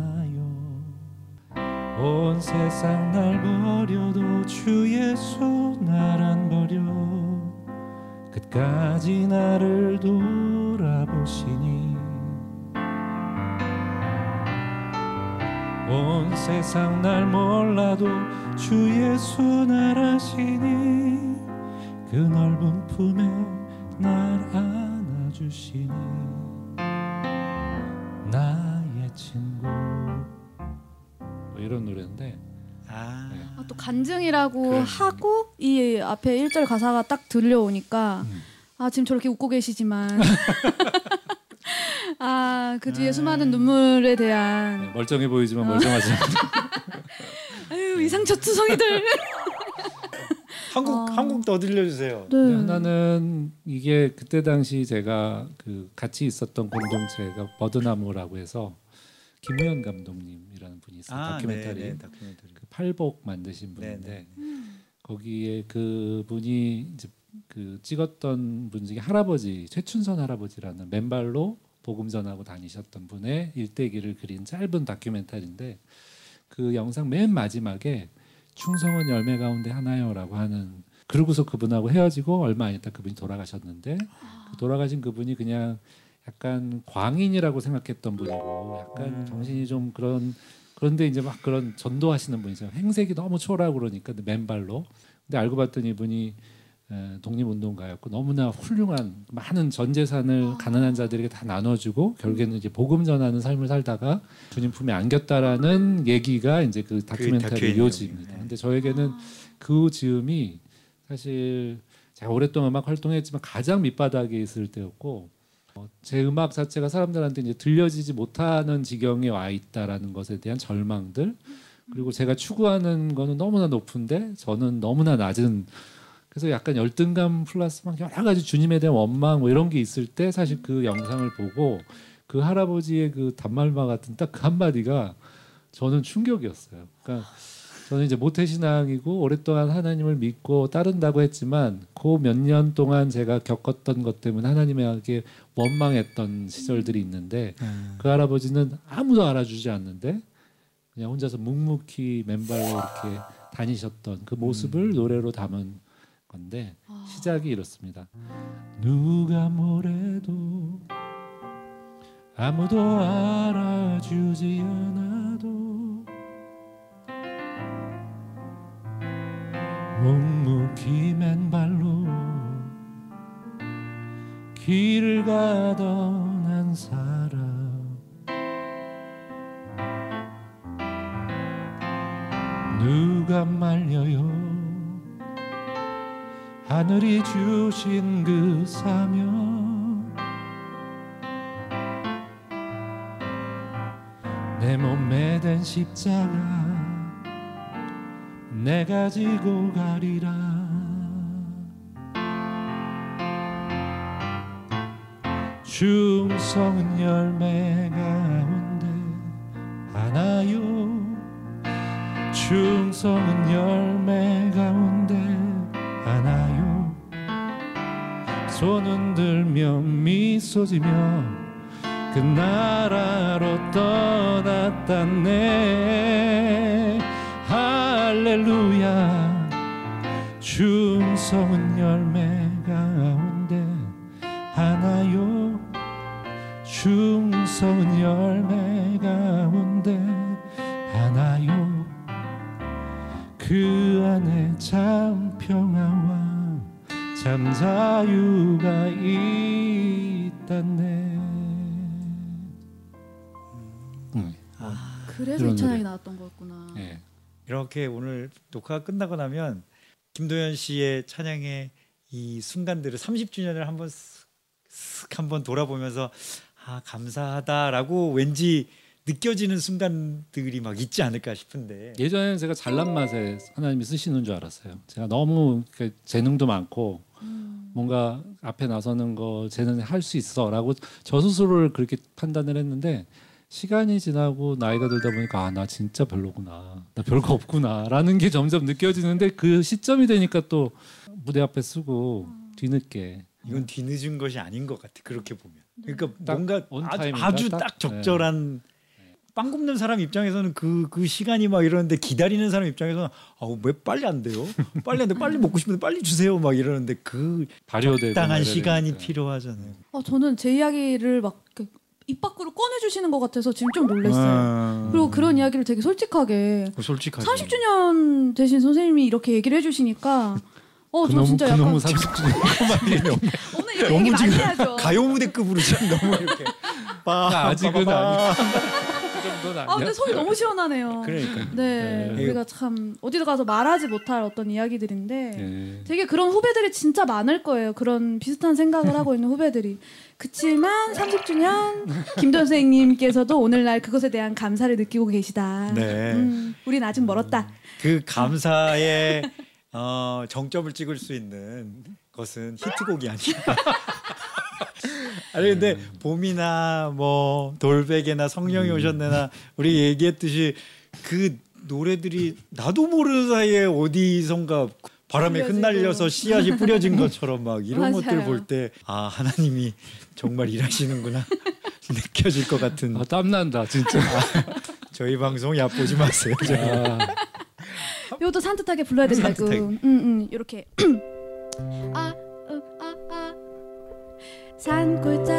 온 2.02 2.40
세상 2.40 3.12
날 3.12 3.42
버려도 3.42 4.46
주 4.46 4.88
예수 4.90 5.78
날 5.82 6.22
안 6.22 6.48
버려. 6.48 6.80
끝까지 8.32 9.28
나를 9.28 10.00
돌아보시니. 10.00 11.98
온 15.90 16.34
세상 16.36 17.02
날 17.02 17.26
몰라도 17.26 18.08
주 18.56 18.90
예수 18.90 19.66
날 19.66 19.98
아시니. 19.98 21.36
그 22.10 22.16
넓은 22.16 22.88
품에 22.88 23.30
날 23.98 24.40
안아주시니. 24.54 25.90
나의 28.32 29.10
친구 29.16 29.49
뭐 31.60 31.65
이런 31.67 31.86
노래인데 31.86 32.38
아. 32.88 33.30
아, 33.58 33.63
또 33.67 33.76
간증이라고. 33.76 34.80
하고 34.80 35.54
이 35.60 36.00
앞에 36.00 36.38
1절 36.38 36.65
가사가 36.65 37.04
딱 37.04 37.28
들려오니까 37.30 38.24
음. 38.26 38.41
아 38.78 38.89
지금 38.89 39.06
저렇게 39.06 39.28
웃고 39.30 39.50
계시지만 39.50 40.10
아 42.19 42.78
그 42.82 42.93
뒤에 42.93 43.10
아. 43.10 43.12
수많은 43.12 43.52
눈물에 43.52 44.12
네, 44.12 44.15
대한 44.15 44.93
멀쩡해 44.93 45.28
보이지만 45.28 45.65
어. 45.65 45.69
멀쩡하지 45.74 46.08
아유 47.72 48.02
이 48.02 48.10
상처투성이들 48.10 49.04
한국 50.74 50.93
어. 50.93 51.06
한국 51.12 51.45
더 51.45 51.58
들려주세요. 51.60 52.19
네. 52.22 52.28
근데 52.30 52.72
하나는 52.74 53.52
이게 53.65 54.13
그때 54.15 54.43
당시 54.43 54.86
제가 54.86 55.48
그 55.58 55.89
같이 55.95 56.26
있었던 56.26 56.69
공동체가 56.69 57.48
버드나무라고 57.58 58.38
해서 58.38 58.76
김우현 59.41 59.82
감독님이라는 59.82 60.80
분이 60.82 60.99
있어요 60.99 61.17
다큐멘터리 61.17 61.80
네, 61.82 61.89
네, 61.91 61.97
다큐멘터리. 61.97 62.54
그 62.54 62.65
팔복 62.69 63.21
만드신 63.25 63.69
네, 63.69 63.75
분인데 63.75 64.28
네. 64.36 64.45
거기에 65.04 65.63
그 65.67 66.23
분이 66.28 66.91
이제 66.93 67.10
그 67.47 67.80
찍었던 67.82 68.69
분 68.69 68.86
중에 68.86 68.97
할아버지 68.97 69.67
최춘선 69.69 70.19
할아버지라는 70.19 70.89
맨발로 70.89 71.60
복음 71.84 72.10
전하고 72.10 72.43
다니셨던 72.43 73.08
분의 73.08 73.54
일대기를 73.56 74.15
그린 74.15 74.45
짧은 74.45 74.86
다큐멘터리인데 74.86 75.80
그 76.47 76.75
영상 76.75 77.10
맨 77.10 77.34
마지막에 77.34 78.10
충성은 78.56 79.10
열매 79.10 79.38
가운데 79.38 79.69
하나요라고 79.69 80.36
하는 80.36 80.84
그러고서 81.08 81.43
그분하고 81.45 81.89
헤어지고 81.89 82.41
얼마 82.41 82.65
안 82.65 82.75
있다 82.75 82.91
그분이 82.91 83.15
돌아가셨는데 83.15 83.97
그 84.52 84.58
돌아가신 84.58 85.02
그분이 85.02 85.36
그냥 85.36 85.80
약간 86.30 86.84
광인이라고 86.86 87.60
생각했던 87.60 88.15
분이고 88.15 88.78
약간 88.82 89.08
음. 89.08 89.26
정신이 89.28 89.65
좀 89.65 89.92
그런 89.94 90.36
그런데 90.76 91.08
이제 91.08 91.22
막 91.22 91.42
그런 91.42 91.76
전도하시는 91.76 92.42
분이죠. 92.42 92.70
행색이 92.74 93.15
너무 93.15 93.38
초라하고 93.38 93.80
그러니까 93.80 94.13
맨발로. 94.24 94.86
근데 95.26 95.38
알고 95.38 95.56
봤더니 95.58 95.89
이분이 95.89 96.34
에, 96.92 97.18
독립운동가였고 97.22 98.10
너무나 98.10 98.50
훌륭한 98.50 99.26
많은 99.32 99.70
전 99.70 99.92
재산을 99.92 100.58
가난한 100.58 100.94
자들에게 100.96 101.30
다 101.30 101.46
나눠주고 101.46 102.15
결국에는 102.15 102.56
이제 102.58 102.70
복음 102.70 103.04
전하는 103.04 103.42
삶을 103.42 103.68
살다가 103.68 104.22
주님 104.52 104.72
품에 104.72 104.94
안겼다라는 104.94 106.08
얘기가 106.08 106.62
이제 106.62 106.82
그 106.82 107.06
다큐멘터리 107.06 107.52
다큐의 107.52 107.78
요지입니다. 107.78 108.38
근데 108.38 108.56
저에게는 108.56 109.12
그 109.60 109.89
즈음이 109.92 110.60
사실 111.08 111.80
제가 112.13 112.32
오랫동안 112.32 112.70
음악 112.70 112.88
활동했지만 112.88 113.42
가장 113.42 113.82
밑바닥에 113.82 114.39
있을 114.39 114.68
때였고 114.68 115.30
어, 115.30 115.38
제 116.02 116.24
음악 116.24 116.52
자체가 116.52 116.89
사람들한테 116.89 117.42
이제 117.42 117.54
들려지지 117.54 118.13
못하는 118.13 118.84
지경에 118.84 119.30
와 119.30 119.50
있다라는 119.50 120.13
것에 120.13 120.39
대한 120.39 120.58
절망들 120.58 121.36
그리고 121.92 122.12
제가 122.12 122.36
추구하는 122.36 123.15
거는 123.15 123.38
너무나 123.38 123.68
높은데 123.68 124.34
저는 124.36 124.80
너무나 124.80 125.15
낮은 125.15 125.65
그래서 126.30 126.50
약간 126.52 126.76
열등감 126.78 127.44
플러스 127.44 127.82
막 127.86 128.00
여러 128.00 128.24
가지 128.24 128.44
주님에 128.44 128.80
대한 128.80 128.96
원망 128.96 129.39
뭐 129.39 129.50
이런 129.50 129.70
게 129.70 129.80
있을 129.80 130.06
때 130.06 130.32
사실 130.32 130.62
그 130.62 130.86
영상을 130.86 131.28
보고 131.36 131.80
그 132.28 132.39
할아버지의 132.39 133.12
그 133.12 133.34
단말마 133.36 133.88
같은 133.88 134.15
딱 134.15 134.32
그 134.32 134.42
한마디가 134.42 135.15
저는 135.72 136.04
충격이었어요. 136.04 136.88
그러니까 137.04 137.28
저는 137.89 138.06
이제 138.06 138.15
모태신앙이고 138.15 139.19
오랫동안 139.19 139.69
하나님을 139.71 140.15
믿고 140.17 140.67
따른다고 140.67 141.21
했지만 141.21 141.82
그 141.95 142.17
몇 142.19 142.38
년 142.38 142.73
동안 142.75 143.10
제가 143.10 143.39
겪었던 143.39 144.04
것 144.04 144.21
때문에 144.21 144.47
하나님에게 144.47 145.23
원망했던 145.56 146.49
시절들이 146.49 146.99
있는데 147.02 147.56
그 147.97 148.08
할아버지는 148.08 148.78
아무도 148.88 149.23
알아주지 149.25 149.69
않는데 149.71 150.21
그냥 150.93 151.12
혼자서 151.12 151.38
묵묵히 151.39 152.25
맨발로 152.28 152.62
이렇게 152.69 153.19
다니셨던 153.54 154.21
그 154.25 154.36
모습을 154.36 154.91
노래로 154.91 155.32
담은 155.32 155.73
건데 156.28 156.75
시작이 157.08 157.49
이렇습니다. 157.49 158.08
누가 158.82 159.49
뭐래도 159.49 160.80
아무도 162.36 162.80
알아주지 162.80 164.60
않아 164.62 165.18
묵묵히 170.02 171.14
맨발로 171.14 172.06
길을 174.56 175.26
가던 175.26 176.46
한 176.46 176.74
사람. 176.74 177.98
누가 182.80 183.44
말려요? 183.44 184.30
하늘이 186.68 187.24
주신 187.24 188.24
그 188.24 188.66
사명. 188.66 190.14
내 194.60 194.78
몸에 194.78 195.40
댄 195.40 195.64
십자가 195.64 196.59
내가 198.63 199.08
지고 199.08 199.72
가리라. 199.72 200.30
충성은 205.63 207.00
열매 207.00 207.89
가운데 207.89 208.86
하나요. 209.93 210.60
충성은 212.34 213.52
열매 213.54 214.52
가운데 214.54 215.15
하나요. 216.04 216.93
손 218.50 218.86
흔들며 218.86 219.80
미소 219.80 220.65
지며 220.65 220.89
그 222.13 222.19
나라로 222.19 223.72
떠났다네 223.72 225.19
할렐루야 228.10 229.50
충성은 230.39 231.78
열매 231.78 232.50
가운데 232.65 233.63
하나요 234.52 235.60
충성은 236.65 238.02
열매 238.02 238.98
가운데 238.98 239.95
하나요 240.91 241.86
그 243.38 244.02
안에 244.04 244.58
참 244.58 245.38
평화와 245.38 246.60
참 247.22 247.54
자유가 247.54 248.88
있다네 248.88 250.80
음. 254.15 254.34
그래서 255.06 255.43
이런 255.43 255.54
이 255.54 255.58
찬양이. 255.58 255.84
나왔던 255.84 256.17
거였구나. 256.17 256.67
예. 256.78 256.98
이렇게 257.50 257.88
오늘 257.88 258.30
녹화가 258.52 258.84
끝나고 258.84 259.16
나면 259.16 259.64
김도현 260.14 260.56
씨의 260.56 261.08
찬양의 261.08 261.72
이 262.12 262.42
순간들을 262.42 262.98
30주년을 262.98 263.66
한번 263.66 263.88
쓱, 263.88 264.26
쓱 264.70 265.18
한번 265.18 265.44
돌아보면서 265.44 266.12
아 266.66 266.82
감사하다라고 266.86 268.14
왠지 268.14 268.70
느껴지는 269.08 269.58
순간들이 269.58 270.62
막 270.62 270.80
있지 270.80 271.02
않을까 271.02 271.34
싶은데 271.34 271.94
예전에는 271.98 272.38
제가 272.38 272.54
잘난 272.54 272.94
맛에 272.94 273.40
하나님이 273.56 273.84
쓰시는 273.84 274.24
줄 274.24 274.36
알았어요. 274.36 274.80
제가 274.86 275.08
너무 275.08 275.64
재능도 276.06 276.46
많고 276.46 277.02
뭔가 277.74 278.24
앞에 278.42 278.68
나서는 278.68 279.16
거 279.16 279.48
쟤는 279.50 279.80
할수 279.80 280.18
있어라고 280.18 280.74
저 281.04 281.22
스스로를 281.22 281.74
그렇게 281.74 281.98
판단을 282.16 282.58
했는데 282.58 283.08
시간이 283.50 284.00
지나고 284.00 284.56
나이가 284.60 284.88
들다 284.88 285.10
보니까 285.12 285.46
아 285.46 285.50
나 285.52 285.66
진짜 285.66 286.06
별로구나 286.06 286.86
나 286.94 287.04
별거 287.04 287.34
없구나라는 287.34 288.20
게 288.20 288.30
점점 288.30 288.66
느껴지는데 288.66 289.30
그 289.32 289.64
시점이 289.64 290.06
되니까 290.08 290.42
또 290.48 290.72
무대 291.26 291.42
앞에 291.42 291.62
쓰고 291.62 292.28
뒤늦게 292.56 293.26
이건 293.48 293.66
뒤늦은 293.66 294.18
것이 294.20 294.38
아닌 294.38 294.68
것 294.68 294.80
같아 294.80 294.94
그렇게 295.04 295.34
보면 295.34 295.58
그러니까 295.84 296.08
딱 296.26 296.34
뭔가 296.36 296.62
on 296.70 296.86
아주, 296.86 296.98
time인가? 296.98 297.26
아주 297.28 297.50
딱? 297.50 297.58
딱 297.58 297.80
적절한 297.80 298.62
빵 299.34 299.52
굽는 299.52 299.78
사람 299.78 300.00
입장에서는 300.02 300.54
그 300.54 300.88
그 300.90 301.08
시간이 301.08 301.48
막 301.48 301.64
이러는데 301.64 301.96
기다리는 301.96 302.50
사람 302.52 302.68
입장에서는 302.68 303.08
아우 303.40 303.58
왜 303.64 303.72
빨리 303.72 304.06
안 304.06 304.22
돼요? 304.22 304.46
빨리 304.84 305.02
안 305.04 305.08
돼. 305.08 305.14
빨리 305.14 305.38
먹고 305.38 305.58
싶은데 305.58 305.80
빨리 305.80 306.02
주세요. 306.04 306.38
막 306.40 306.58
이러는데 306.58 306.96
그 307.04 307.46
적당한 307.68 308.40
막 308.40 308.44
시간이 308.44 308.88
이러니까. 308.90 309.06
필요하잖아요. 309.08 309.74
어, 309.94 310.04
저는 310.04 310.36
제 310.36 310.56
이야기를 310.56 311.22
막 311.22 311.46
입 312.10 312.19
밖으로 312.22 312.52
꺼내주시는 312.52 313.12
것 313.12 313.19
같아서 313.19 313.54
지금 313.54 313.72
좀 313.72 313.86
놀랐어요. 313.86 314.26
아, 314.26 314.89
그리고 314.91 315.12
그런 315.12 315.38
이야기를 315.38 315.63
되게 315.63 315.80
솔직하게 315.82 316.72
솔직하게 316.82 317.24
30주년 317.24 318.36
되신 318.36 318.60
선생님이 318.62 319.06
이렇게 319.06 319.34
얘기를 319.34 319.56
해주시니까 319.60 320.38
어저 320.91 321.10
그놈 321.13 321.26
진짜 321.26 321.45
약간 321.45 321.58
그놈은 321.60 321.80
30주년 321.80 323.19
오늘 323.60 323.76
이런 323.76 323.93
얘기 324.00 324.10
많이 324.10 324.34
해야죠. 324.34 324.76
가요 324.78 325.04
무대급으로 325.04 325.62
지금 325.62 325.89
너무 325.89 326.15
이렇게 326.15 326.45
빠 327.06 327.50
아직은. 327.50 327.86
그 327.86 327.91
정도는 329.41 329.69
아 329.69 329.75
근데 329.75 329.93
속이 329.93 330.13
너무 330.13 330.36
시원하네요. 330.36 331.04
그러니까 331.06 331.45
네, 331.54 332.13
네. 332.15 332.23
우리가 332.23 332.43
참 332.43 332.95
어디도 333.02 333.25
가서 333.25 333.43
말하지 333.43 333.88
못할 333.88 334.21
어떤 334.23 334.49
이야기들인데 334.52 335.32
예. 335.38 335.84
되게 335.86 336.06
그런 336.06 336.30
후배들이 336.30 336.71
진짜 336.71 337.06
많을 337.06 337.43
거예요. 337.43 337.73
그런 337.73 338.19
비슷한 338.19 338.56
생각을 338.56 338.95
하고 338.95 339.15
있는 339.15 339.30
후배들이. 339.30 339.78
그치만 340.17 340.93
30주년 340.93 341.86
김돈 342.20 342.41
선생님께서도 342.41 343.39
오늘날 343.39 343.80
그것에 343.80 344.09
대한 344.09 344.36
감사를 344.36 344.76
느끼고 344.76 345.07
계시다. 345.07 345.72
네. 345.74 346.14
음, 346.14 346.55
우린 346.66 346.84
아직 346.84 347.03
멀었다. 347.03 347.47
그 347.82 348.01
감사의 348.05 349.24
어, 349.72 350.26
정점을 350.28 350.72
찍을 350.74 350.97
수 350.97 351.14
있는 351.14 351.84
것은 352.11 352.57
히트곡이 352.59 353.07
아니야. 353.07 353.36
아니 355.34 355.49
근데 355.49 355.78
봄이나 356.01 356.91
뭐 356.95 357.55
돌베개나 357.60 358.28
성령이 358.28 358.70
오셨네나 358.72 359.30
우리 359.57 359.78
얘기했듯이 359.80 360.55
그 361.03 361.38
노래들이 361.68 362.36
나도 362.49 362.88
모르는 362.88 363.30
사이에 363.30 363.66
어디선가 363.66 364.68
바람에 365.07 365.39
뿌려지고. 365.39 365.57
흩날려서 365.57 366.10
씨앗이 366.10 366.55
뿌려진 366.57 366.95
것처럼 366.95 367.43
막 367.43 367.66
이런. 367.68 367.91
것들 367.91 368.24
볼 368.26 368.45
때 368.45 368.70
아 368.86 369.07
하나님이 369.07 369.74
정말 370.16 370.49
일하시는구나 370.49 371.26
느껴질 371.89 372.47
것 372.47 372.60
같은 372.62 372.95
아, 372.97 373.03
땀난다 373.03 373.66
진짜. 373.66 373.99
저희 374.93 375.18
방송 375.18 375.57
얕보지 375.57 375.95
마세요. 375.95 376.36
아, 376.51 376.97
이것도 378.22 378.39
산뜻하게 378.39 378.84
불러야 378.84 379.07
된다고. 379.07 379.34
산뜻하게. 379.34 379.60
음, 379.60 379.80
음, 379.84 380.28
이렇게. 380.32 380.66
산 385.18 385.39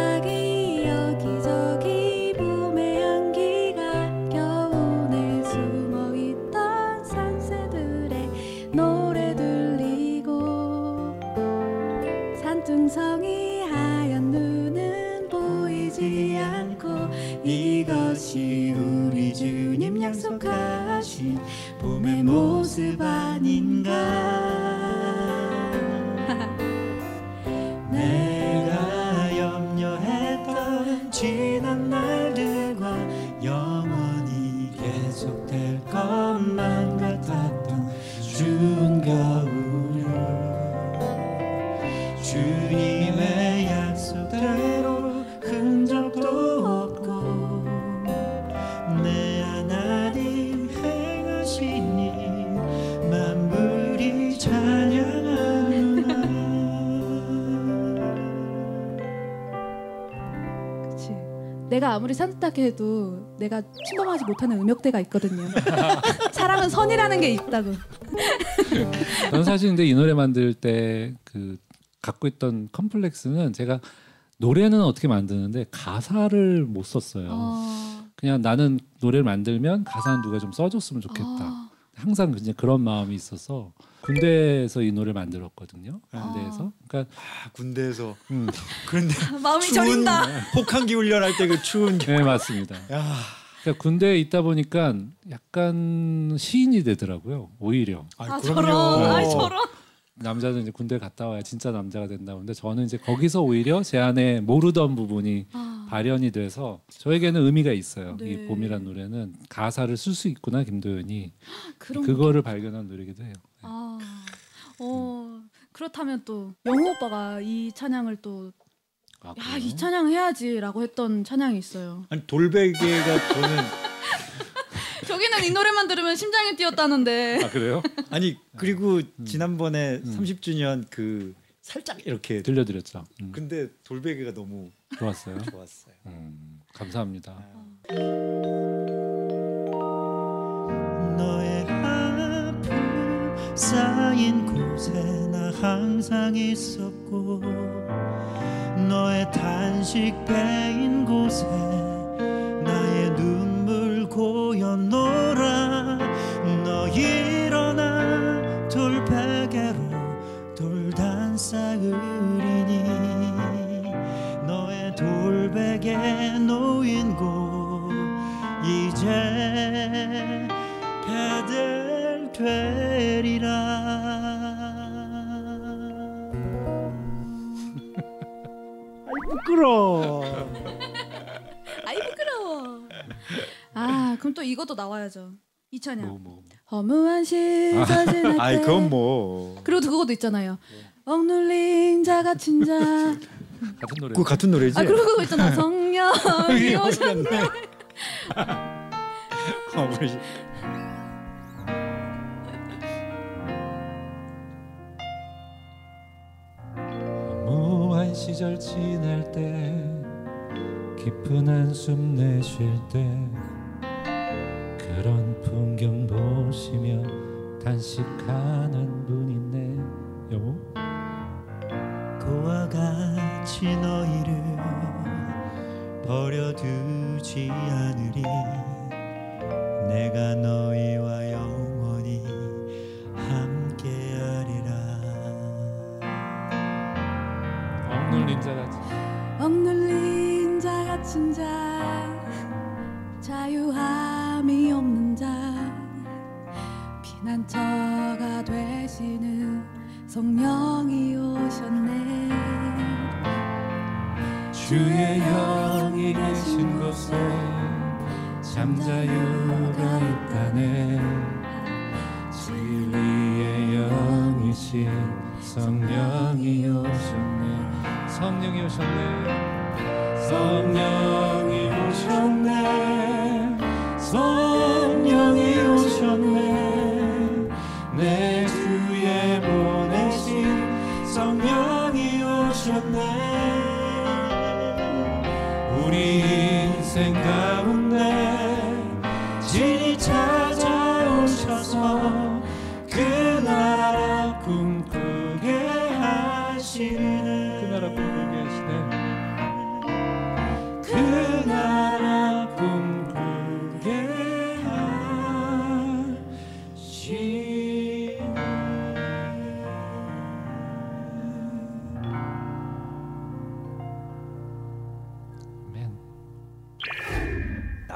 아무리 62.10 62.14
산뜻하게 62.14 62.64
해도 62.64 63.36
내가 63.38 63.62
침범하지 63.86 64.24
못하는 64.24 64.60
음역대가 64.60 64.98
있거든요. 65.02 65.44
사람은 66.32 66.68
선이라는 66.68 67.20
게 67.20 67.34
있다고. 67.34 67.72
저는 69.30 69.44
사실 69.44 69.68
근데 69.68 69.86
이 69.86 69.94
노래 69.94 70.12
만들 70.12 70.52
때 70.54 71.14
그 71.24 71.56
갖고 72.02 72.26
있던 72.26 72.68
컴플렉스는 72.72 73.52
제가 73.52 73.78
노래는 74.38 74.80
어떻게 74.82 75.06
만드는데 75.06 75.66
가사를 75.70 76.64
못 76.64 76.84
썼어요. 76.84 77.28
어, 77.30 78.04
그냥 78.16 78.40
나는 78.42 78.80
노래를 79.00 79.22
만들면 79.22 79.84
가사는 79.84 80.22
누가 80.22 80.38
좀 80.40 80.50
써줬으면 80.50 81.02
좋겠다. 81.02 81.28
아, 81.28 81.70
항상 81.94 82.32
그냥 82.32 82.54
그런 82.56 82.80
마음이 82.80 83.14
있어서 83.14 83.72
군대에서 84.14 84.82
이 84.82 84.92
노래를 84.92 85.12
만들었거든요. 85.14 86.00
군대에서. 86.10 86.72
그러니까 86.88 87.14
아, 87.16 87.50
군대에서 87.52 88.16
음, 88.30 88.48
그런데 88.88 89.14
마음이 89.42 89.64
추운 89.66 89.74
저린다. 89.74 90.24
혹한기 90.56 90.94
훈련할 90.94 91.36
때 91.36 91.46
그 91.48 91.62
추운 91.62 91.98
겨... 91.98 92.12
네 92.12 92.22
맞습니다. 92.22 92.76
야, 92.92 93.04
그러니까 93.62 93.82
군대에 93.82 94.18
있다 94.18 94.42
보니까 94.42 94.94
약간 95.30 96.36
시인이 96.38 96.82
되더라고요. 96.84 97.50
오히려 97.58 98.06
아, 98.18 98.24
아. 98.34 98.40
저런, 98.40 98.64
아 99.04 99.24
저런. 99.28 99.58
남자는 100.22 100.62
이제 100.62 100.70
군대 100.70 100.98
갔다 100.98 101.28
와야 101.28 101.40
진짜 101.42 101.70
남자가 101.70 102.06
된다고 102.06 102.38
근데 102.40 102.52
저는 102.52 102.84
이제 102.84 102.98
거기서 102.98 103.40
오히려 103.40 103.82
제 103.82 103.98
안에 103.98 104.40
모르던 104.42 104.94
부분이 104.94 105.46
아, 105.52 105.86
발현이 105.88 106.30
돼서 106.30 106.80
저에게는 106.90 107.42
의미가 107.44 107.72
있어요. 107.72 108.16
네. 108.18 108.32
이 108.32 108.46
봄이란 108.46 108.84
노래는 108.84 109.34
가사를 109.48 109.96
쓸 109.96 110.12
수 110.14 110.28
있구나 110.28 110.62
김도연이 110.62 111.32
그런 111.78 112.04
그거를 112.04 112.42
발견한 112.42 112.86
노래기도 112.88 113.24
해요. 113.24 113.32
아, 113.62 113.98
어 114.78 115.42
그렇다면 115.72 116.22
또 116.24 116.54
영호 116.66 116.90
오빠가 116.92 117.40
이 117.40 117.72
찬양을 117.74 118.16
또 118.22 118.52
아, 119.22 119.34
야? 119.38 119.56
이 119.58 119.76
찬양 119.76 120.08
해야지라고 120.08 120.82
했던 120.82 121.24
찬양이 121.24 121.58
있어요. 121.58 122.04
아니 122.08 122.26
돌베개가 122.26 123.28
저는 123.34 123.56
저기는 125.06 125.44
이 125.44 125.50
노래만 125.50 125.88
들으면 125.88 126.16
심장이 126.16 126.56
뛰었다는데. 126.56 127.40
아 127.44 127.50
그래요? 127.50 127.82
아니 128.10 128.38
그리고 128.56 129.00
지난번에 129.24 130.00
음. 130.04 130.18
30주년 130.18 130.86
그 130.88 131.34
살짝 131.60 132.04
이렇게 132.06 132.42
들려드렸죠. 132.42 133.04
음, 133.20 133.32
근데 133.32 133.68
돌베개가 133.84 134.32
너무 134.34 134.70
좋았어요. 134.98 135.40
좋았어요. 135.42 135.94
음, 136.06 136.60
감사합니다. 136.72 137.44
너의 137.88 138.99
쌓인 143.60 144.46
곳에 144.46 144.90
나 145.30 145.52
항상 145.60 146.34
있었고 146.34 147.42
너의 148.88 149.30
단식 149.30 150.14
베인 150.24 151.04
곳에 151.04 151.44
나의 152.64 153.14
눈물 153.16 154.08
고였노라. 154.08 155.98
너 156.64 156.88
일어나 156.88 158.40
돌베개로 158.70 159.76
돌단 160.56 161.36
쌓으리니. 161.36 162.82
너의 164.46 164.94
돌베개 164.96 166.38
놓인 166.38 167.14
곳 167.14 167.90
이제 168.64 170.48
배들 171.06 172.30
되 172.32 172.79
부끄러워. 179.50 180.24
아이 181.84 181.96
부끄러워. 181.98 182.88
아 183.74 184.16
그럼 184.20 184.34
또 184.34 184.42
이것도 184.42 184.74
나와야죠. 184.74 185.32
이 185.72 185.80
찬양. 185.80 186.06
뭐, 186.06 186.18
뭐. 186.18 186.42
허무한 186.70 187.24
지날 187.24 188.06
때. 188.06 188.36
아이 188.38 188.60
그건 188.60 188.88
뭐 188.90 189.60
그리고 189.64 189.80
그것도 189.80 190.12
있잖아요. 190.12 190.58
억눌린 191.04 192.04
자 192.04 192.22
갇힌 192.22 192.64
자. 192.64 192.78
같은 192.78 193.96
노래. 194.00 194.12
그거 194.14 194.22
같은 194.24 194.50
노래지? 194.50 194.78
아 194.78 194.84
그리고 194.84 195.04
그거 195.04 195.22
있잖아. 195.22 195.50
성령이 195.52 196.76
오셨네. 196.76 197.28
어, 199.76 199.88
우리 199.96 200.10
무한 208.10 208.14
시절 208.14 208.58
지날 208.58 209.30
때 209.30 209.72
깊은 210.98 211.48
한숨 211.48 212.16
내쉴 212.16 212.68
때 212.92 213.06
그런 214.78 215.40
풍경 215.42 216.08
보시며 216.08 217.04
단식하는 217.62 219.04
분 219.04 219.30
있네 219.30 219.76
여보? 220.32 220.58
그와 222.18 222.68
같이 222.68 223.76
너희를 223.76 224.42
버려두지 226.04 227.48
않으리 227.52 228.22
내가 229.88 230.34
너희 230.34 230.79
갇힌 241.10 241.32
자. 241.32 241.42
자유함이 243.20 244.70
없는 244.70 245.16
자. 245.16 245.26
피난처가 247.02 248.44
되시는 248.44 249.64
성령이 250.06 251.16
오셨네. 251.16 252.28
주의 254.52 255.18
영이 255.18 256.12
계신 256.12 256.78
곳에 256.78 257.12
잠자유가 258.40 259.82
있다네 259.98 261.00
진리의 262.30 263.74
영이신 263.74 264.92
성령이 265.40 266.68
오셨네 266.68 268.06
성령이 268.06 268.62
오셨네. 268.62 269.49
성령 270.28 271.39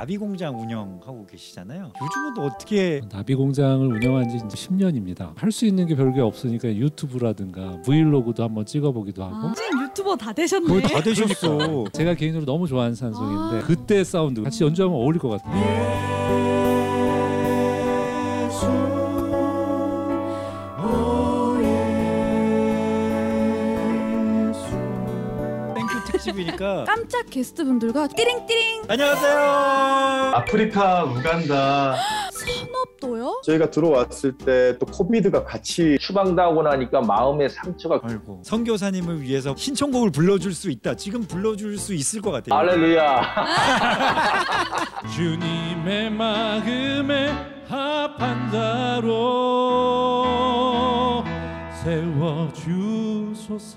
나비 0.04 0.18
공장 0.18 0.60
운영하고 0.60 1.24
계시잖아요. 1.24 1.90
요즘은 2.02 2.34
또 2.36 2.42
어떻게 2.42 3.00
나비 3.10 3.34
공장을 3.34 3.86
운영한 3.86 4.28
지 4.28 4.36
이제 4.36 4.46
10년입니다. 4.48 5.32
할 5.34 5.50
수 5.50 5.64
있는 5.64 5.86
게 5.86 5.96
별게 5.96 6.20
없으니까 6.20 6.68
유튜브라든가 6.68 7.80
브이로그도 7.86 8.42
한번 8.44 8.66
찍어보기도 8.66 9.24
하고. 9.24 9.34
아, 9.48 9.54
지금 9.54 9.82
유튜버 9.82 10.16
다 10.16 10.30
되셨네. 10.34 10.66
거의 10.68 10.82
다 10.82 11.00
되셨어. 11.00 11.84
제가 11.94 12.12
개인적으로 12.14 12.44
너무 12.44 12.66
좋아하는 12.66 12.94
산송인데 12.94 13.64
아. 13.64 13.66
그때 13.66 14.04
사운드 14.04 14.42
같이 14.42 14.62
연주하면 14.62 14.94
어울릴 14.98 15.18
것 15.20 15.30
같아요. 15.30 16.13
특집이니까 26.56 26.84
깜짝 26.88 27.26
게스트분들과 27.30 28.08
띠링띠링 28.08 28.84
안녕하세요. 28.88 29.36
아프리카, 30.34 31.04
우간다, 31.04 31.96
선업도요? 32.32 33.40
저희가 33.44 33.70
들어왔을 33.70 34.36
때 34.38 34.64
또 34.78 34.86
코비드가 34.86 35.44
같이 35.44 35.96
추방당하고 36.00 36.62
나니까 36.62 37.00
마음의 37.02 37.48
상처가 37.50 38.00
아이고 38.02 38.40
선교사님을 38.44 39.20
위해서 39.22 39.54
신청곡을 39.56 40.10
불러줄 40.10 40.52
수 40.54 40.70
있다. 40.70 40.96
지금 40.96 41.22
불러줄 41.22 41.78
수 41.78 41.94
있을 41.94 42.20
것 42.22 42.30
같아요. 42.32 42.58
할렐루야. 42.58 43.46
주님의 45.14 46.10
마음에 46.10 47.30
합한 47.68 48.50
자로 48.50 49.14
세워 51.84 52.50
주소서. 52.54 53.76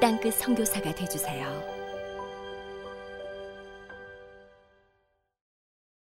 땅끝 0.00 0.34
선교사가 0.34 0.94
되주세요. 0.94 1.73